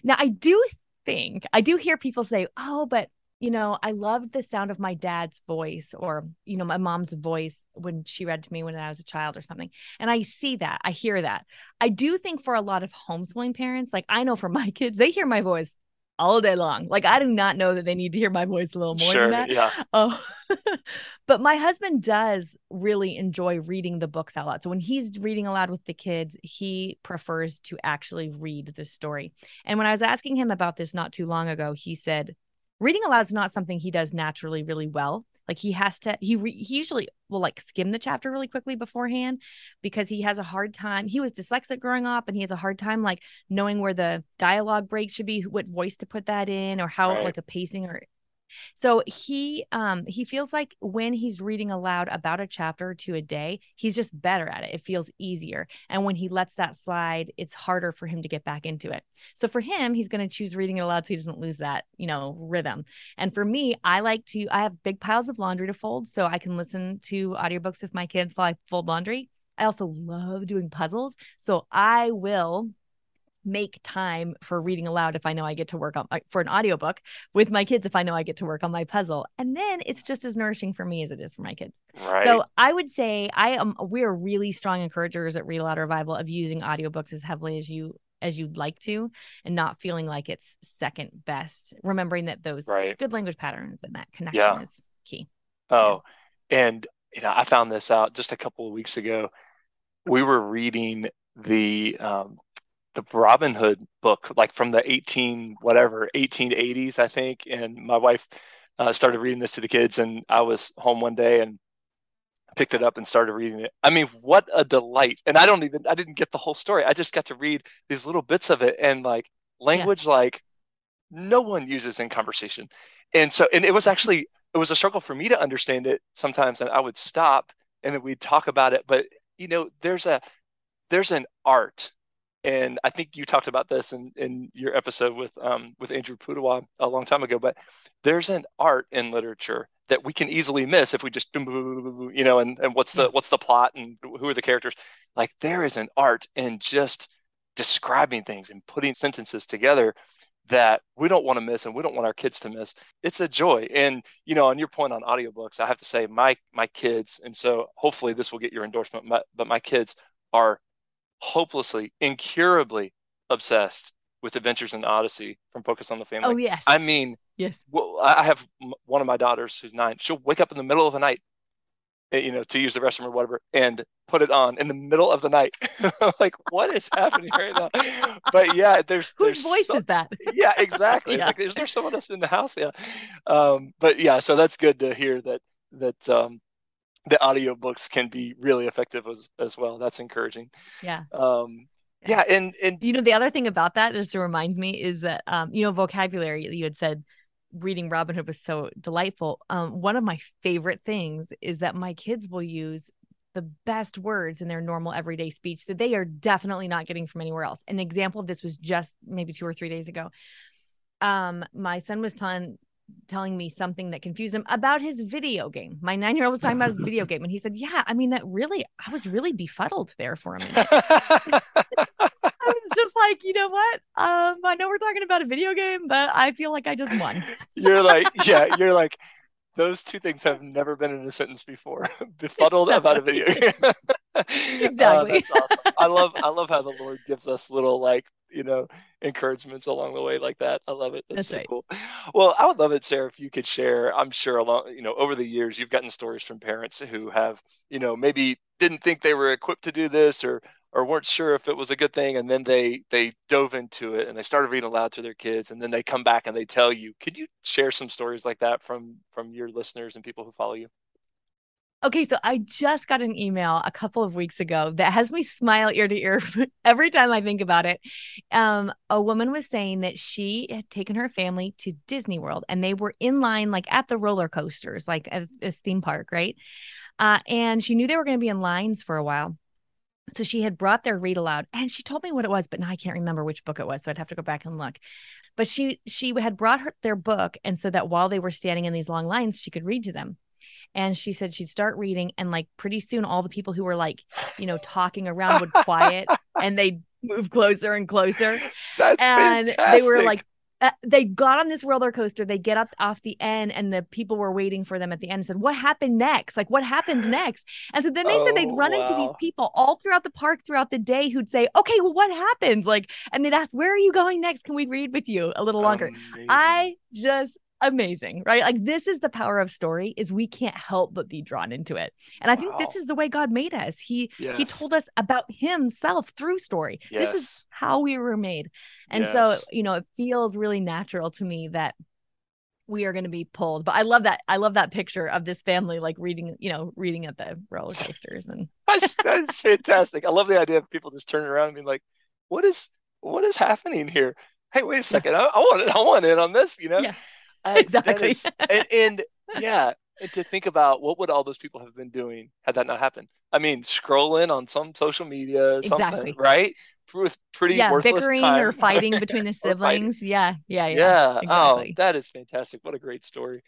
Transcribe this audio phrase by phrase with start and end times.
[0.03, 0.63] Now, I do
[1.05, 3.09] think, I do hear people say, "Oh, but
[3.41, 7.11] you know, I loved the sound of my dad's voice or, you know, my mom's
[7.11, 10.21] voice when she read to me when I was a child or something." And I
[10.21, 10.79] see that.
[10.83, 11.45] I hear that.
[11.81, 14.97] I do think for a lot of homeschooling parents, like I know for my kids,
[14.97, 15.75] they hear my voice
[16.19, 16.87] all day long.
[16.87, 19.11] Like I do not know that they need to hear my voice a little more
[19.11, 19.23] sure.
[19.23, 19.49] than that.
[19.49, 19.71] Yeah.
[19.93, 20.23] Oh,
[21.27, 24.61] but my husband does really enjoy reading the books out loud.
[24.61, 29.33] So when he's reading aloud with the kids, he prefers to actually read the story.
[29.65, 32.35] And when I was asking him about this not too long ago, he said
[32.81, 35.23] reading aloud is not something he does naturally really well.
[35.47, 38.75] Like he has to, he re- he usually will like skim the chapter really quickly
[38.75, 39.41] beforehand
[39.81, 41.07] because he has a hard time.
[41.07, 44.23] He was dyslexic growing up, and he has a hard time like knowing where the
[44.39, 47.23] dialogue breaks should be, what voice to put that in, or how Right.
[47.25, 48.01] like a pacing or
[48.75, 53.21] so he um he feels like when he's reading aloud about a chapter two a
[53.21, 54.73] day, he's just better at it.
[54.73, 55.67] It feels easier.
[55.89, 59.03] And when he lets that slide, it's harder for him to get back into it.
[59.35, 61.85] So for him, he's going to choose reading it aloud so he doesn't lose that,
[61.97, 62.85] you know, rhythm.
[63.17, 66.25] And for me, I like to I have big piles of laundry to fold so
[66.25, 69.29] I can listen to audiobooks with my kids while I fold laundry.
[69.57, 71.15] I also love doing puzzles.
[71.37, 72.69] So I will
[73.43, 76.47] make time for reading aloud if I know I get to work on for an
[76.49, 77.01] audiobook
[77.33, 79.25] with my kids if I know I get to work on my puzzle.
[79.37, 81.77] And then it's just as nourishing for me as it is for my kids.
[81.99, 82.25] Right.
[82.25, 86.29] So I would say I am we're really strong encouragers at Read Aloud Revival of
[86.29, 89.09] using audiobooks as heavily as you as you'd like to
[89.43, 91.73] and not feeling like it's second best.
[91.81, 92.97] Remembering that those Right.
[92.97, 94.61] good language patterns and that connection Yeah.
[94.61, 95.27] is key.
[95.69, 96.03] Oh,
[96.49, 99.29] and you know, I found this out just a couple of weeks ago.
[100.05, 102.37] We were reading the um,
[102.95, 107.43] the Robin Hood book, like from the 18 whatever 1880s, I think.
[107.49, 108.27] And my wife
[108.79, 111.59] uh, started reading this to the kids, and I was home one day and
[112.55, 113.71] picked it up and started reading it.
[113.83, 115.21] I mean, what a delight!
[115.25, 116.83] And I don't even I didn't get the whole story.
[116.85, 119.27] I just got to read these little bits of it and like
[119.59, 120.43] language like
[121.11, 122.69] no one uses in conversation.
[123.13, 126.01] And so, and it was actually it was a struggle for me to understand it
[126.13, 127.51] sometimes, and I would stop
[127.83, 128.83] and then we'd talk about it.
[128.87, 129.05] But
[129.37, 130.21] you know, there's a
[130.89, 131.91] there's an art,
[132.43, 136.17] and I think you talked about this in in your episode with um with Andrew
[136.17, 137.39] Pudewa a long time ago.
[137.39, 137.57] But
[138.03, 141.53] there's an art in literature that we can easily miss if we just boom, boom,
[141.53, 144.33] boom, boom, boom, you know, and and what's the what's the plot and who are
[144.33, 144.73] the characters?
[145.15, 147.09] Like there is an art in just
[147.55, 149.93] describing things and putting sentences together
[150.49, 152.73] that we don't want to miss and we don't want our kids to miss
[153.03, 156.07] it's a joy and you know on your point on audiobooks i have to say
[156.07, 159.95] my my kids and so hopefully this will get your endorsement but my kids
[160.33, 160.59] are
[161.21, 162.93] hopelessly incurably
[163.29, 166.63] obsessed with adventures in odyssey from focus on the family Oh yes.
[166.67, 167.63] i mean yes.
[167.71, 168.45] well, I have
[168.85, 169.95] one of my daughters who's nine.
[169.99, 171.21] She'll wake up in the middle of the night,
[172.11, 174.73] eh, you know, to use the restroom or whatever, and put it on in the
[174.75, 175.53] middle of the night.
[176.19, 177.69] like, what is happening right now?
[178.31, 180.11] But yeah, there's Whose there's voice so- is that?
[180.33, 181.15] yeah, exactly.
[181.15, 182.55] It's like, is there someone else in the house?
[182.57, 182.71] Yeah.
[183.25, 185.41] Um, but yeah, so that's good to hear that
[185.73, 186.41] that um,
[187.09, 189.77] the audiobooks can be really effective as as well.
[189.77, 190.49] That's encouraging.
[190.81, 191.03] Yeah.
[191.11, 191.67] Um,
[192.07, 195.23] yeah, and and You know, the other thing about that just reminds me is that
[195.27, 197.03] um, you know, vocabulary you had said
[197.53, 199.39] reading Robin Hood was so delightful.
[199.49, 202.89] Um, one of my favorite things is that my kids will use
[203.33, 207.21] the best words in their normal everyday speech that they are definitely not getting from
[207.21, 207.63] anywhere else.
[207.67, 210.09] An example of this was just maybe two or three days ago.
[210.99, 212.57] Um, my son was telling
[213.07, 215.77] telling me something that confused him about his video game.
[215.81, 217.93] My nine year old was talking about his video game, and he said, "Yeah, I
[217.93, 220.67] mean that really, I was really befuddled there for a minute."
[222.43, 223.75] I was just like, you know what?
[223.95, 226.97] Um, I know we're talking about a video game, but I feel like I just
[226.99, 227.23] won.
[227.55, 228.97] you're like, yeah, you're like,
[229.55, 231.89] those two things have never been in a sentence before.
[232.17, 232.91] Befuddled exactly.
[232.91, 233.73] about a video game.
[234.61, 234.81] exactly.
[234.81, 235.73] Uh, that's awesome.
[235.77, 238.67] I love I love how the Lord gives us little like you know
[239.01, 240.61] encouragements along the way like that.
[240.67, 241.05] I love it.
[241.09, 241.47] That's, that's so right.
[241.47, 241.65] cool.
[242.13, 243.95] Well, I would love it, Sarah, if you could share.
[243.95, 247.41] I'm sure along you know over the years you've gotten stories from parents who have
[247.69, 250.41] you know maybe didn't think they were equipped to do this or
[250.73, 253.95] or weren't sure if it was a good thing and then they they dove into
[253.95, 256.35] it and they started reading aloud to their kids and then they come back and
[256.35, 260.05] they tell you could you share some stories like that from from your listeners and
[260.05, 260.67] people who follow you
[261.83, 265.23] Okay, so I just got an email a couple of weeks ago that has me
[265.23, 266.21] smile ear to ear
[266.65, 267.81] every time I think about it.
[268.31, 272.63] Um, a woman was saying that she had taken her family to Disney World and
[272.63, 276.35] they were in line like at the roller coasters, like at this theme park, right?
[276.99, 279.35] Uh, and she knew they were going to be in lines for a while.
[280.15, 282.59] So she had brought their read aloud and she told me what it was, but
[282.59, 283.81] now I can't remember which book it was.
[283.81, 284.77] So I'd have to go back and look.
[285.35, 288.65] But she she had brought her their book and so that while they were standing
[288.65, 290.17] in these long lines, she could read to them.
[290.73, 293.75] And she said she'd start reading and like pretty soon all the people who were
[293.75, 294.03] like,
[294.37, 296.07] you know, talking around would quiet
[296.41, 298.41] and they'd move closer and closer.
[298.77, 299.81] That's and fantastic.
[299.81, 300.25] they were like
[300.61, 302.23] uh, they got on this roller coaster.
[302.23, 305.09] They get up off the end, and the people were waiting for them at the
[305.09, 306.37] end and said, What happened next?
[306.37, 307.47] Like, what happens next?
[307.73, 308.79] And so then they oh, said they'd run wow.
[308.79, 312.11] into these people all throughout the park throughout the day who'd say, Okay, well, what
[312.11, 312.67] happens?
[312.67, 314.43] Like, and they'd ask, Where are you going next?
[314.43, 315.87] Can we read with you a little longer?
[315.87, 316.27] Amazing.
[316.29, 318.41] I just amazing right?
[318.41, 321.75] Like this is the power of story is we can't help but be drawn into
[321.75, 321.93] it.
[322.21, 322.57] And i think wow.
[322.57, 323.79] this is the way god made us.
[323.79, 324.37] He yes.
[324.37, 326.79] he told us about himself through story.
[326.89, 327.11] Yes.
[327.11, 328.51] this is how we were made.
[328.89, 329.13] And yes.
[329.13, 331.75] so you know it feels really natural to me that
[332.67, 333.65] we are going to be pulled.
[333.65, 336.73] But i love that i love that picture of this family like reading you know
[336.75, 340.05] reading at the roller coasters and that's, that's fantastic.
[340.05, 341.83] I love the idea of people just turning around and being like
[342.29, 342.69] what is
[343.01, 344.15] what is happening here?
[344.53, 345.15] Hey wait a second.
[345.15, 346.79] I, I want it i want in on this you know?
[346.79, 346.95] Yeah
[347.55, 348.11] exactly.
[348.11, 349.03] Is, and, and
[349.39, 352.67] yeah, and to think about what would all those people have been doing had that
[352.67, 353.07] not happened.
[353.31, 355.97] I mean, scrolling on some social media, exactly.
[355.97, 356.53] something, right?
[356.93, 358.41] With pretty yeah, bickering time.
[358.41, 360.01] or fighting between the siblings.
[360.01, 360.77] yeah, yeah, yeah.
[360.77, 361.07] Yeah.
[361.07, 361.69] Oh, exactly.
[361.69, 362.59] Oh, that is fantastic.
[362.63, 363.43] What a great story.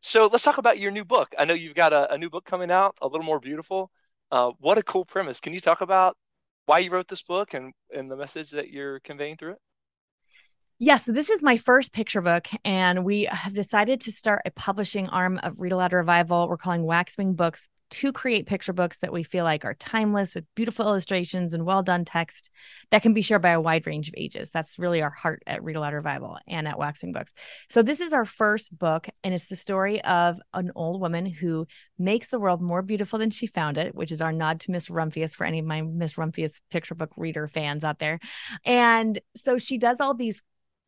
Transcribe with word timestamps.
So 0.00 0.26
let's 0.26 0.42
talk 0.42 0.58
about 0.58 0.78
your 0.78 0.90
new 0.90 1.04
book. 1.04 1.32
I 1.38 1.44
know 1.44 1.54
you've 1.54 1.76
got 1.76 1.92
a, 1.92 2.12
a 2.12 2.18
new 2.18 2.28
book 2.28 2.44
coming 2.44 2.70
out, 2.70 2.96
a 3.00 3.06
little 3.06 3.24
more 3.24 3.38
beautiful. 3.38 3.90
Uh, 4.32 4.52
what 4.58 4.78
a 4.78 4.82
cool 4.82 5.04
premise. 5.04 5.40
Can 5.40 5.52
you 5.52 5.60
talk 5.60 5.80
about 5.80 6.16
why 6.66 6.80
you 6.80 6.90
wrote 6.90 7.08
this 7.08 7.22
book 7.22 7.54
and, 7.54 7.72
and 7.94 8.10
the 8.10 8.16
message 8.16 8.50
that 8.50 8.70
you're 8.70 8.98
conveying 9.00 9.36
through 9.36 9.52
it? 9.52 9.58
Yeah, 10.84 10.96
so 10.96 11.12
this 11.12 11.30
is 11.30 11.44
my 11.44 11.58
first 11.58 11.92
picture 11.92 12.20
book, 12.20 12.48
and 12.64 13.04
we 13.04 13.28
have 13.30 13.54
decided 13.54 14.00
to 14.00 14.10
start 14.10 14.42
a 14.44 14.50
publishing 14.50 15.08
arm 15.10 15.38
of 15.44 15.60
Read 15.60 15.70
Aloud 15.70 15.92
Revival. 15.92 16.48
We're 16.48 16.56
calling 16.56 16.82
Waxwing 16.82 17.36
Books 17.36 17.68
to 17.90 18.10
create 18.10 18.46
picture 18.46 18.72
books 18.72 18.98
that 18.98 19.12
we 19.12 19.22
feel 19.22 19.44
like 19.44 19.64
are 19.64 19.74
timeless 19.74 20.34
with 20.34 20.44
beautiful 20.56 20.84
illustrations 20.84 21.54
and 21.54 21.64
well 21.64 21.84
done 21.84 22.04
text 22.04 22.50
that 22.90 23.02
can 23.02 23.14
be 23.14 23.22
shared 23.22 23.42
by 23.42 23.50
a 23.50 23.60
wide 23.60 23.86
range 23.86 24.08
of 24.08 24.14
ages. 24.16 24.50
That's 24.50 24.76
really 24.76 25.02
our 25.02 25.10
heart 25.10 25.44
at 25.46 25.62
Read 25.62 25.76
Aloud 25.76 25.94
Revival 25.94 26.38
and 26.48 26.66
at 26.66 26.78
Waxwing 26.80 27.12
Books. 27.12 27.32
So, 27.70 27.82
this 27.82 28.00
is 28.00 28.12
our 28.12 28.24
first 28.24 28.76
book, 28.76 29.08
and 29.22 29.32
it's 29.32 29.46
the 29.46 29.54
story 29.54 30.02
of 30.02 30.40
an 30.52 30.72
old 30.74 31.00
woman 31.00 31.26
who 31.26 31.68
makes 31.96 32.26
the 32.26 32.40
world 32.40 32.60
more 32.60 32.82
beautiful 32.82 33.20
than 33.20 33.30
she 33.30 33.46
found 33.46 33.78
it, 33.78 33.94
which 33.94 34.10
is 34.10 34.20
our 34.20 34.32
nod 34.32 34.58
to 34.62 34.72
Miss 34.72 34.88
Rumphius 34.88 35.36
for 35.36 35.44
any 35.44 35.60
of 35.60 35.64
my 35.64 35.82
Miss 35.82 36.14
Rumphius 36.14 36.60
picture 36.72 36.96
book 36.96 37.12
reader 37.16 37.46
fans 37.46 37.84
out 37.84 38.00
there. 38.00 38.18
And 38.64 39.20
so 39.36 39.58
she 39.58 39.78
does 39.78 40.00
all 40.00 40.14
these 40.14 40.42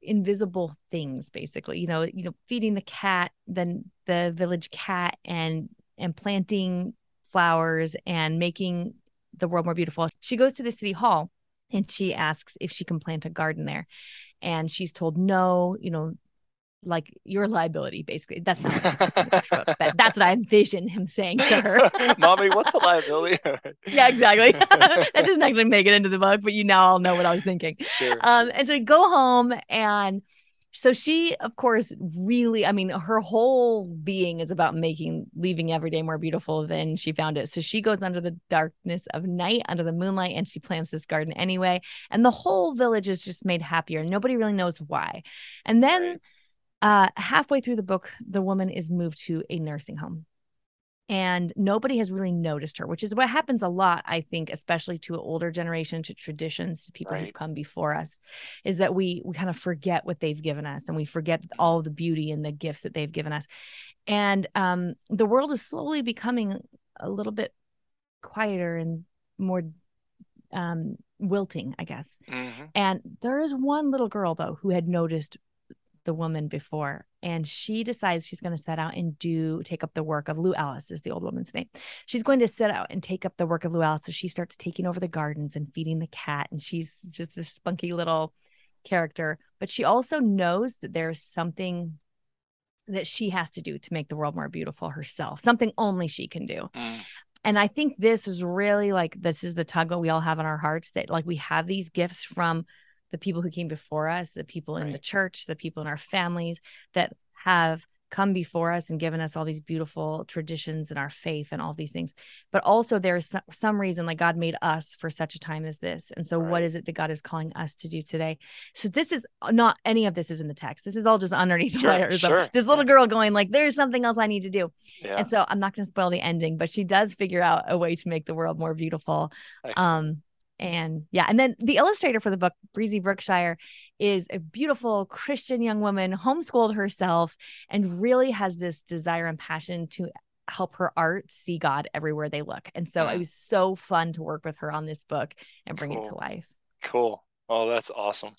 invisible 0.05 0.77
things 0.91 1.31
basically 1.31 1.79
you 1.79 1.87
know 1.87 2.03
you 2.03 2.23
know 2.23 2.35
feeding 2.47 2.75
the 2.75 2.81
cat 2.83 3.33
then 3.47 3.85
the 4.07 4.33
village 4.35 4.71
cat 4.71 5.17
and 5.25 5.69
and 5.99 6.17
planting 6.17 6.95
flowers 7.35 7.97
and 8.07 8.39
making 8.39 8.95
the 9.37 9.49
world 9.49 9.65
more 9.65 9.75
beautiful. 9.75 10.09
She 10.21 10.37
goes 10.37 10.53
to 10.55 10.63
the 10.63 10.71
city 10.71 10.93
hall 10.93 11.31
and 11.73 11.91
she 11.91 12.15
asks 12.15 12.57
if 12.61 12.71
she 12.71 12.85
can 12.85 13.01
plant 13.01 13.25
a 13.25 13.31
garden 13.31 13.65
there. 13.65 13.87
And 14.41 14.71
she's 14.71 14.93
told 14.93 15.19
no 15.19 15.77
you 15.81 15.91
know 15.91 16.15
like 16.87 17.13
your 17.25 17.49
liability, 17.49 18.03
basically. 18.03 18.41
That's 18.41 18.63
not 18.63 18.73
what 18.73 18.83
he 18.83 18.97
says 18.97 19.15
book, 19.15 19.77
but 19.79 19.97
that's 19.97 20.19
what 20.19 20.27
I 20.27 20.33
envision 20.33 20.89
him 20.89 21.09
saying 21.09 21.39
to 21.39 21.61
her. 21.61 21.91
Mommy, 22.19 22.49
what's 22.49 22.75
a 22.75 22.79
liability? 22.79 23.39
yeah, 23.87 24.09
exactly. 24.09 24.53
that 24.53 25.11
doesn't 25.15 25.43
actually 25.43 25.65
make 25.65 25.87
it 25.87 25.93
into 25.93 26.09
the 26.09 26.19
book, 26.19 26.41
but 26.43 26.53
you 26.53 26.65
now 26.65 26.87
all 26.87 26.99
know 26.99 27.15
what 27.15 27.27
I 27.27 27.35
was 27.35 27.45
thinking. 27.45 27.77
Sure. 27.81 28.17
Um, 28.21 28.51
and 28.55 28.67
so 28.67 28.79
go 28.81 29.09
home 29.09 29.53
and 29.69 30.23
so 30.77 30.93
she, 30.93 31.37
of 31.39 31.55
course, 31.55 31.93
really, 32.19 32.67
I 32.67 32.73
mean, 32.73 32.89
her 32.89 33.21
whole 33.21 33.85
being 33.85 34.41
is 34.41 34.51
about 34.51 34.75
making 34.75 35.27
leaving 35.37 35.71
every 35.71 35.89
day 35.89 36.03
more 36.03 36.19
beautiful 36.19 36.67
than 36.67 36.97
she 36.97 37.13
found 37.13 37.39
it. 37.39 37.49
So 37.49 37.61
she 37.61 37.81
goes 37.81 38.03
under 38.03 38.21
the 38.21 38.37
darkness 38.51 39.05
of 39.15 39.23
night, 39.23 39.63
under 39.69 39.85
the 39.85 39.93
moonlight, 39.93 40.35
and 40.35 40.49
she 40.49 40.59
plants 40.59 40.91
this 40.91 41.07
garden 41.07 41.33
anyway. 41.35 41.81
And 42.11 42.25
the 42.25 42.33
whole 42.33 42.75
village 42.75 43.09
is 43.09 43.25
just 43.25 43.45
made 43.45 43.63
happier. 43.63 44.03
Nobody 44.03 44.37
really 44.37 44.53
knows 44.53 44.81
why. 44.81 45.23
And 45.65 45.81
then 45.81 46.03
right 46.03 46.21
uh, 46.85 47.09
halfway 47.17 47.63
through 47.63 47.77
the 47.77 47.83
book, 47.83 48.11
the 48.21 48.43
woman 48.43 48.69
is 48.69 48.91
moved 48.91 49.19
to 49.23 49.43
a 49.49 49.59
nursing 49.59 49.97
home. 49.97 50.27
And 51.09 51.51
nobody 51.57 51.97
has 51.99 52.13
really 52.13 52.33
noticed 52.33 52.77
her, 52.79 52.87
which 52.87 53.03
is 53.03 53.15
what 53.15 53.29
happens 53.29 53.63
a 53.63 53.69
lot, 53.69 54.05
I 54.07 54.21
think, 54.21 54.51
especially 54.51 54.99
to 55.01 55.15
an 55.15 55.21
older 55.21 55.51
generation, 55.51 56.03
to 56.03 56.15
traditions, 56.15 56.85
to 56.85 56.93
people 56.93 57.15
right. 57.15 57.25
who've 57.25 57.35
come 57.35 57.55
before 57.55 57.95
us, 57.95 58.19
is 58.65 58.79
that 58.79 58.95
we 58.95 59.23
we 59.25 59.35
kind 59.35 59.49
of 59.49 59.59
forget 59.59 60.05
what 60.05 60.21
they've 60.21 60.41
given 60.41 60.67
us 60.67 60.89
and 60.89 60.97
we 60.97 61.07
forget 61.07 61.43
all 61.59 61.81
the 61.81 61.91
beauty 61.91 62.31
and 62.31 62.45
the 62.45 62.53
gifts 62.53 62.83
that 62.83 62.93
they've 62.93 63.13
given 63.13 63.33
us. 63.33 63.47
And 64.07 64.47
um, 64.55 64.95
the 65.09 65.27
world 65.27 65.53
is 65.53 65.63
slowly 65.63 66.03
becoming 66.03 66.59
a 67.01 67.09
little 67.09 67.33
bit 67.33 67.55
quieter 68.23 68.77
and 68.77 69.05
more 69.39 69.63
um, 70.53 70.97
wilting, 71.19 71.75
I 71.79 71.85
guess. 71.85 72.19
Mm-hmm. 72.31 72.65
And 72.75 73.01
there 73.23 73.41
is 73.41 73.55
one 73.55 73.91
little 73.91 74.09
girl 74.09 74.35
though 74.35 74.59
who 74.61 74.71
had 74.71 74.87
noticed 74.87 75.39
the 76.05 76.15
woman 76.15 76.49
before 76.49 77.07
and 77.23 77.47
she 77.47 77.85
decides 77.85 78.27
she's 78.27 78.41
going 78.41 78.57
to 78.57 78.63
set 78.63 78.79
out 78.79 78.95
and 78.95 79.19
do 79.19 79.63
take 79.65 79.83
up 79.83 79.95
the 79.95 80.03
work 80.03 80.29
of 80.29 80.39
Lou 80.39 80.55
Alice 80.55 80.91
is 80.91 81.03
the 81.03 81.11
old 81.11 81.23
woman's 81.23 81.55
name. 81.55 81.69
She's 82.07 82.23
going 82.23 82.41
to 82.41 82.49
set 82.49 82.71
out 82.71 82.89
and 82.91 83.03
take 83.03 83.25
up 83.25 83.37
the 83.37 83.47
work 83.47 83.65
of 83.65 83.73
Lou 83.73 83.83
Alice. 83.83 84.05
So 84.05 84.13
she 84.13 84.29
starts 84.29 84.57
taking 84.57 84.87
over 84.87 85.01
the 85.01 85.09
gardens 85.09 85.57
and 85.57 85.73
feeding 85.75 85.99
the 85.99 86.07
cat 86.09 86.49
and 86.51 86.61
she's 86.61 87.03
just 87.11 87.35
this 87.35 87.51
spunky 87.51 87.93
little 87.93 88.33
character, 88.85 89.39
but 89.59 89.71
she 89.71 89.85
also 89.85 90.21
knows 90.21 90.77
that 90.77 90.93
there's 90.93 91.23
something 91.23 91.99
that 92.89 93.07
she 93.07 93.31
has 93.31 93.51
to 93.53 93.63
do 93.63 93.79
to 93.79 93.93
make 93.95 94.09
the 94.09 94.17
world 94.17 94.35
more 94.35 94.49
beautiful 94.49 94.91
herself, 94.91 95.41
something 95.41 95.73
only 95.79 96.07
she 96.07 96.29
can 96.29 96.45
do. 96.45 96.69
Mm. 96.75 97.01
And 97.45 97.59
I 97.59 97.69
think 97.69 97.97
this 97.99 98.27
is 98.27 98.43
really 98.43 98.93
like 98.93 99.21
this 99.21 99.45
is 99.45 99.55
the 99.55 99.65
tug 99.65 99.91
that 99.91 99.99
we 99.99 100.09
all 100.09 100.21
have 100.21 100.39
in 100.39 100.47
our 100.47 100.57
hearts 100.57 100.93
that 100.93 101.11
like 101.11 101.27
we 101.27 101.37
have 101.37 101.67
these 101.67 101.91
gifts 101.91 102.25
from 102.25 102.65
the 103.15 103.19
people 103.19 103.43
who 103.43 103.51
came 103.51 103.69
before 103.69 104.09
us, 104.09 104.33
the 104.33 104.43
people 104.43 104.77
in 104.77 104.91
the 104.91 104.99
church, 104.99 105.47
the 105.47 105.55
people 105.55 105.81
in 105.81 105.87
our 105.87 105.97
families 105.97 106.61
that 106.95 107.13
have 107.45 107.87
come 108.11 108.33
before 108.33 108.73
us 108.73 108.91
and 108.91 108.99
given 108.99 109.21
us 109.21 109.37
all 109.37 109.45
these 109.45 109.61
beautiful 109.61 110.25
traditions 110.27 110.91
and 110.91 110.99
our 110.99 111.11
faith 111.11 111.49
and 111.53 111.63
all 111.63 111.75
these 111.75 111.93
things. 111.93 112.13
But 112.51 112.65
also 112.65 112.99
there's 112.99 113.33
some 113.53 113.81
reason 113.81 114.05
like 114.05 114.19
God 114.19 114.37
made 114.37 114.57
us 114.63 114.97
for 114.99 115.11
such 115.11 115.37
a 115.37 115.39
time 115.39 115.65
as 115.65 115.79
this. 115.79 116.11
And 116.17 116.27
so 116.27 116.41
right. 116.41 116.51
what 116.51 116.63
is 116.65 116.75
it 116.75 116.87
that 116.87 116.97
God 116.97 117.13
is 117.13 117.21
calling 117.21 117.53
us 117.55 117.77
to 117.77 117.89
do 117.89 118.03
today? 118.03 118.39
So 118.75 118.89
this 118.89 119.13
is 119.13 119.25
not 119.49 119.79
any 119.85 120.07
of 120.07 120.15
this 120.15 120.31
is 120.33 120.41
in 120.41 120.49
the 120.49 120.55
text. 120.55 120.85
This 120.85 120.97
is 120.97 121.07
all 121.07 121.19
just 121.19 121.33
underneath 121.33 121.79
sure, 121.79 121.93
the 121.93 121.99
layers. 121.99 122.21
Sure. 122.21 122.51
This 122.53 122.67
little 122.67 122.85
girl 122.85 123.07
going 123.07 123.33
like, 123.33 123.51
there's 123.51 123.77
something 123.77 124.05
else 124.05 124.19
I 124.19 124.27
need 124.27 124.43
to 124.43 124.51
do. 124.51 124.73
Yeah. 125.01 125.19
And 125.19 125.29
so 125.29 125.45
I'm 125.47 125.61
not 125.61 125.75
going 125.77 125.85
to 125.85 125.91
spoil 125.91 126.11
the 126.11 126.21
ending, 126.21 126.57
but 126.57 126.69
she 126.69 126.83
does 126.83 127.15
figure 127.15 127.43
out 127.43 127.65
a 127.69 127.79
way 127.79 127.95
to 127.95 128.09
make 128.09 128.27
the 128.27 128.35
world 128.35 128.59
more 128.59 128.75
beautiful. 128.75 129.31
Excellent. 129.65 129.79
Um, 129.79 130.23
and 130.59 131.05
yeah, 131.11 131.27
and 131.29 131.39
then 131.39 131.57
the 131.59 131.77
illustrator 131.77 132.21
for 132.21 132.31
the 132.31 132.37
book, 132.37 132.53
Breezy 132.73 133.01
Brookshire, 133.01 133.59
is 133.99 134.27
a 134.31 134.39
beautiful 134.39 135.07
Christian 135.07 135.63
young 135.63 135.81
woman, 135.81 136.13
homeschooled 136.13 136.75
herself, 136.75 137.37
and 137.69 138.01
really 138.01 138.31
has 138.31 138.57
this 138.57 138.83
desire 138.83 139.27
and 139.27 139.39
passion 139.39 139.89
to 139.89 140.09
help 140.49 140.77
her 140.77 140.93
art 140.97 141.31
see 141.31 141.59
God 141.59 141.89
everywhere 141.95 142.29
they 142.29 142.43
look. 142.43 142.69
And 142.75 142.87
so 142.87 143.09
it 143.09 143.19
was 143.19 143.33
so 143.33 143.75
fun 143.75 144.13
to 144.15 144.23
work 144.23 144.45
with 144.45 144.59
her 144.59 144.71
on 144.71 144.87
this 144.87 145.03
book 145.09 145.35
and 145.67 145.77
bring 145.77 145.93
cool. 145.93 146.05
it 146.05 146.09
to 146.09 146.15
life. 146.15 146.47
Cool. 146.83 147.25
Oh, 147.49 147.69
that's 147.69 147.91
awesome. 147.91 148.35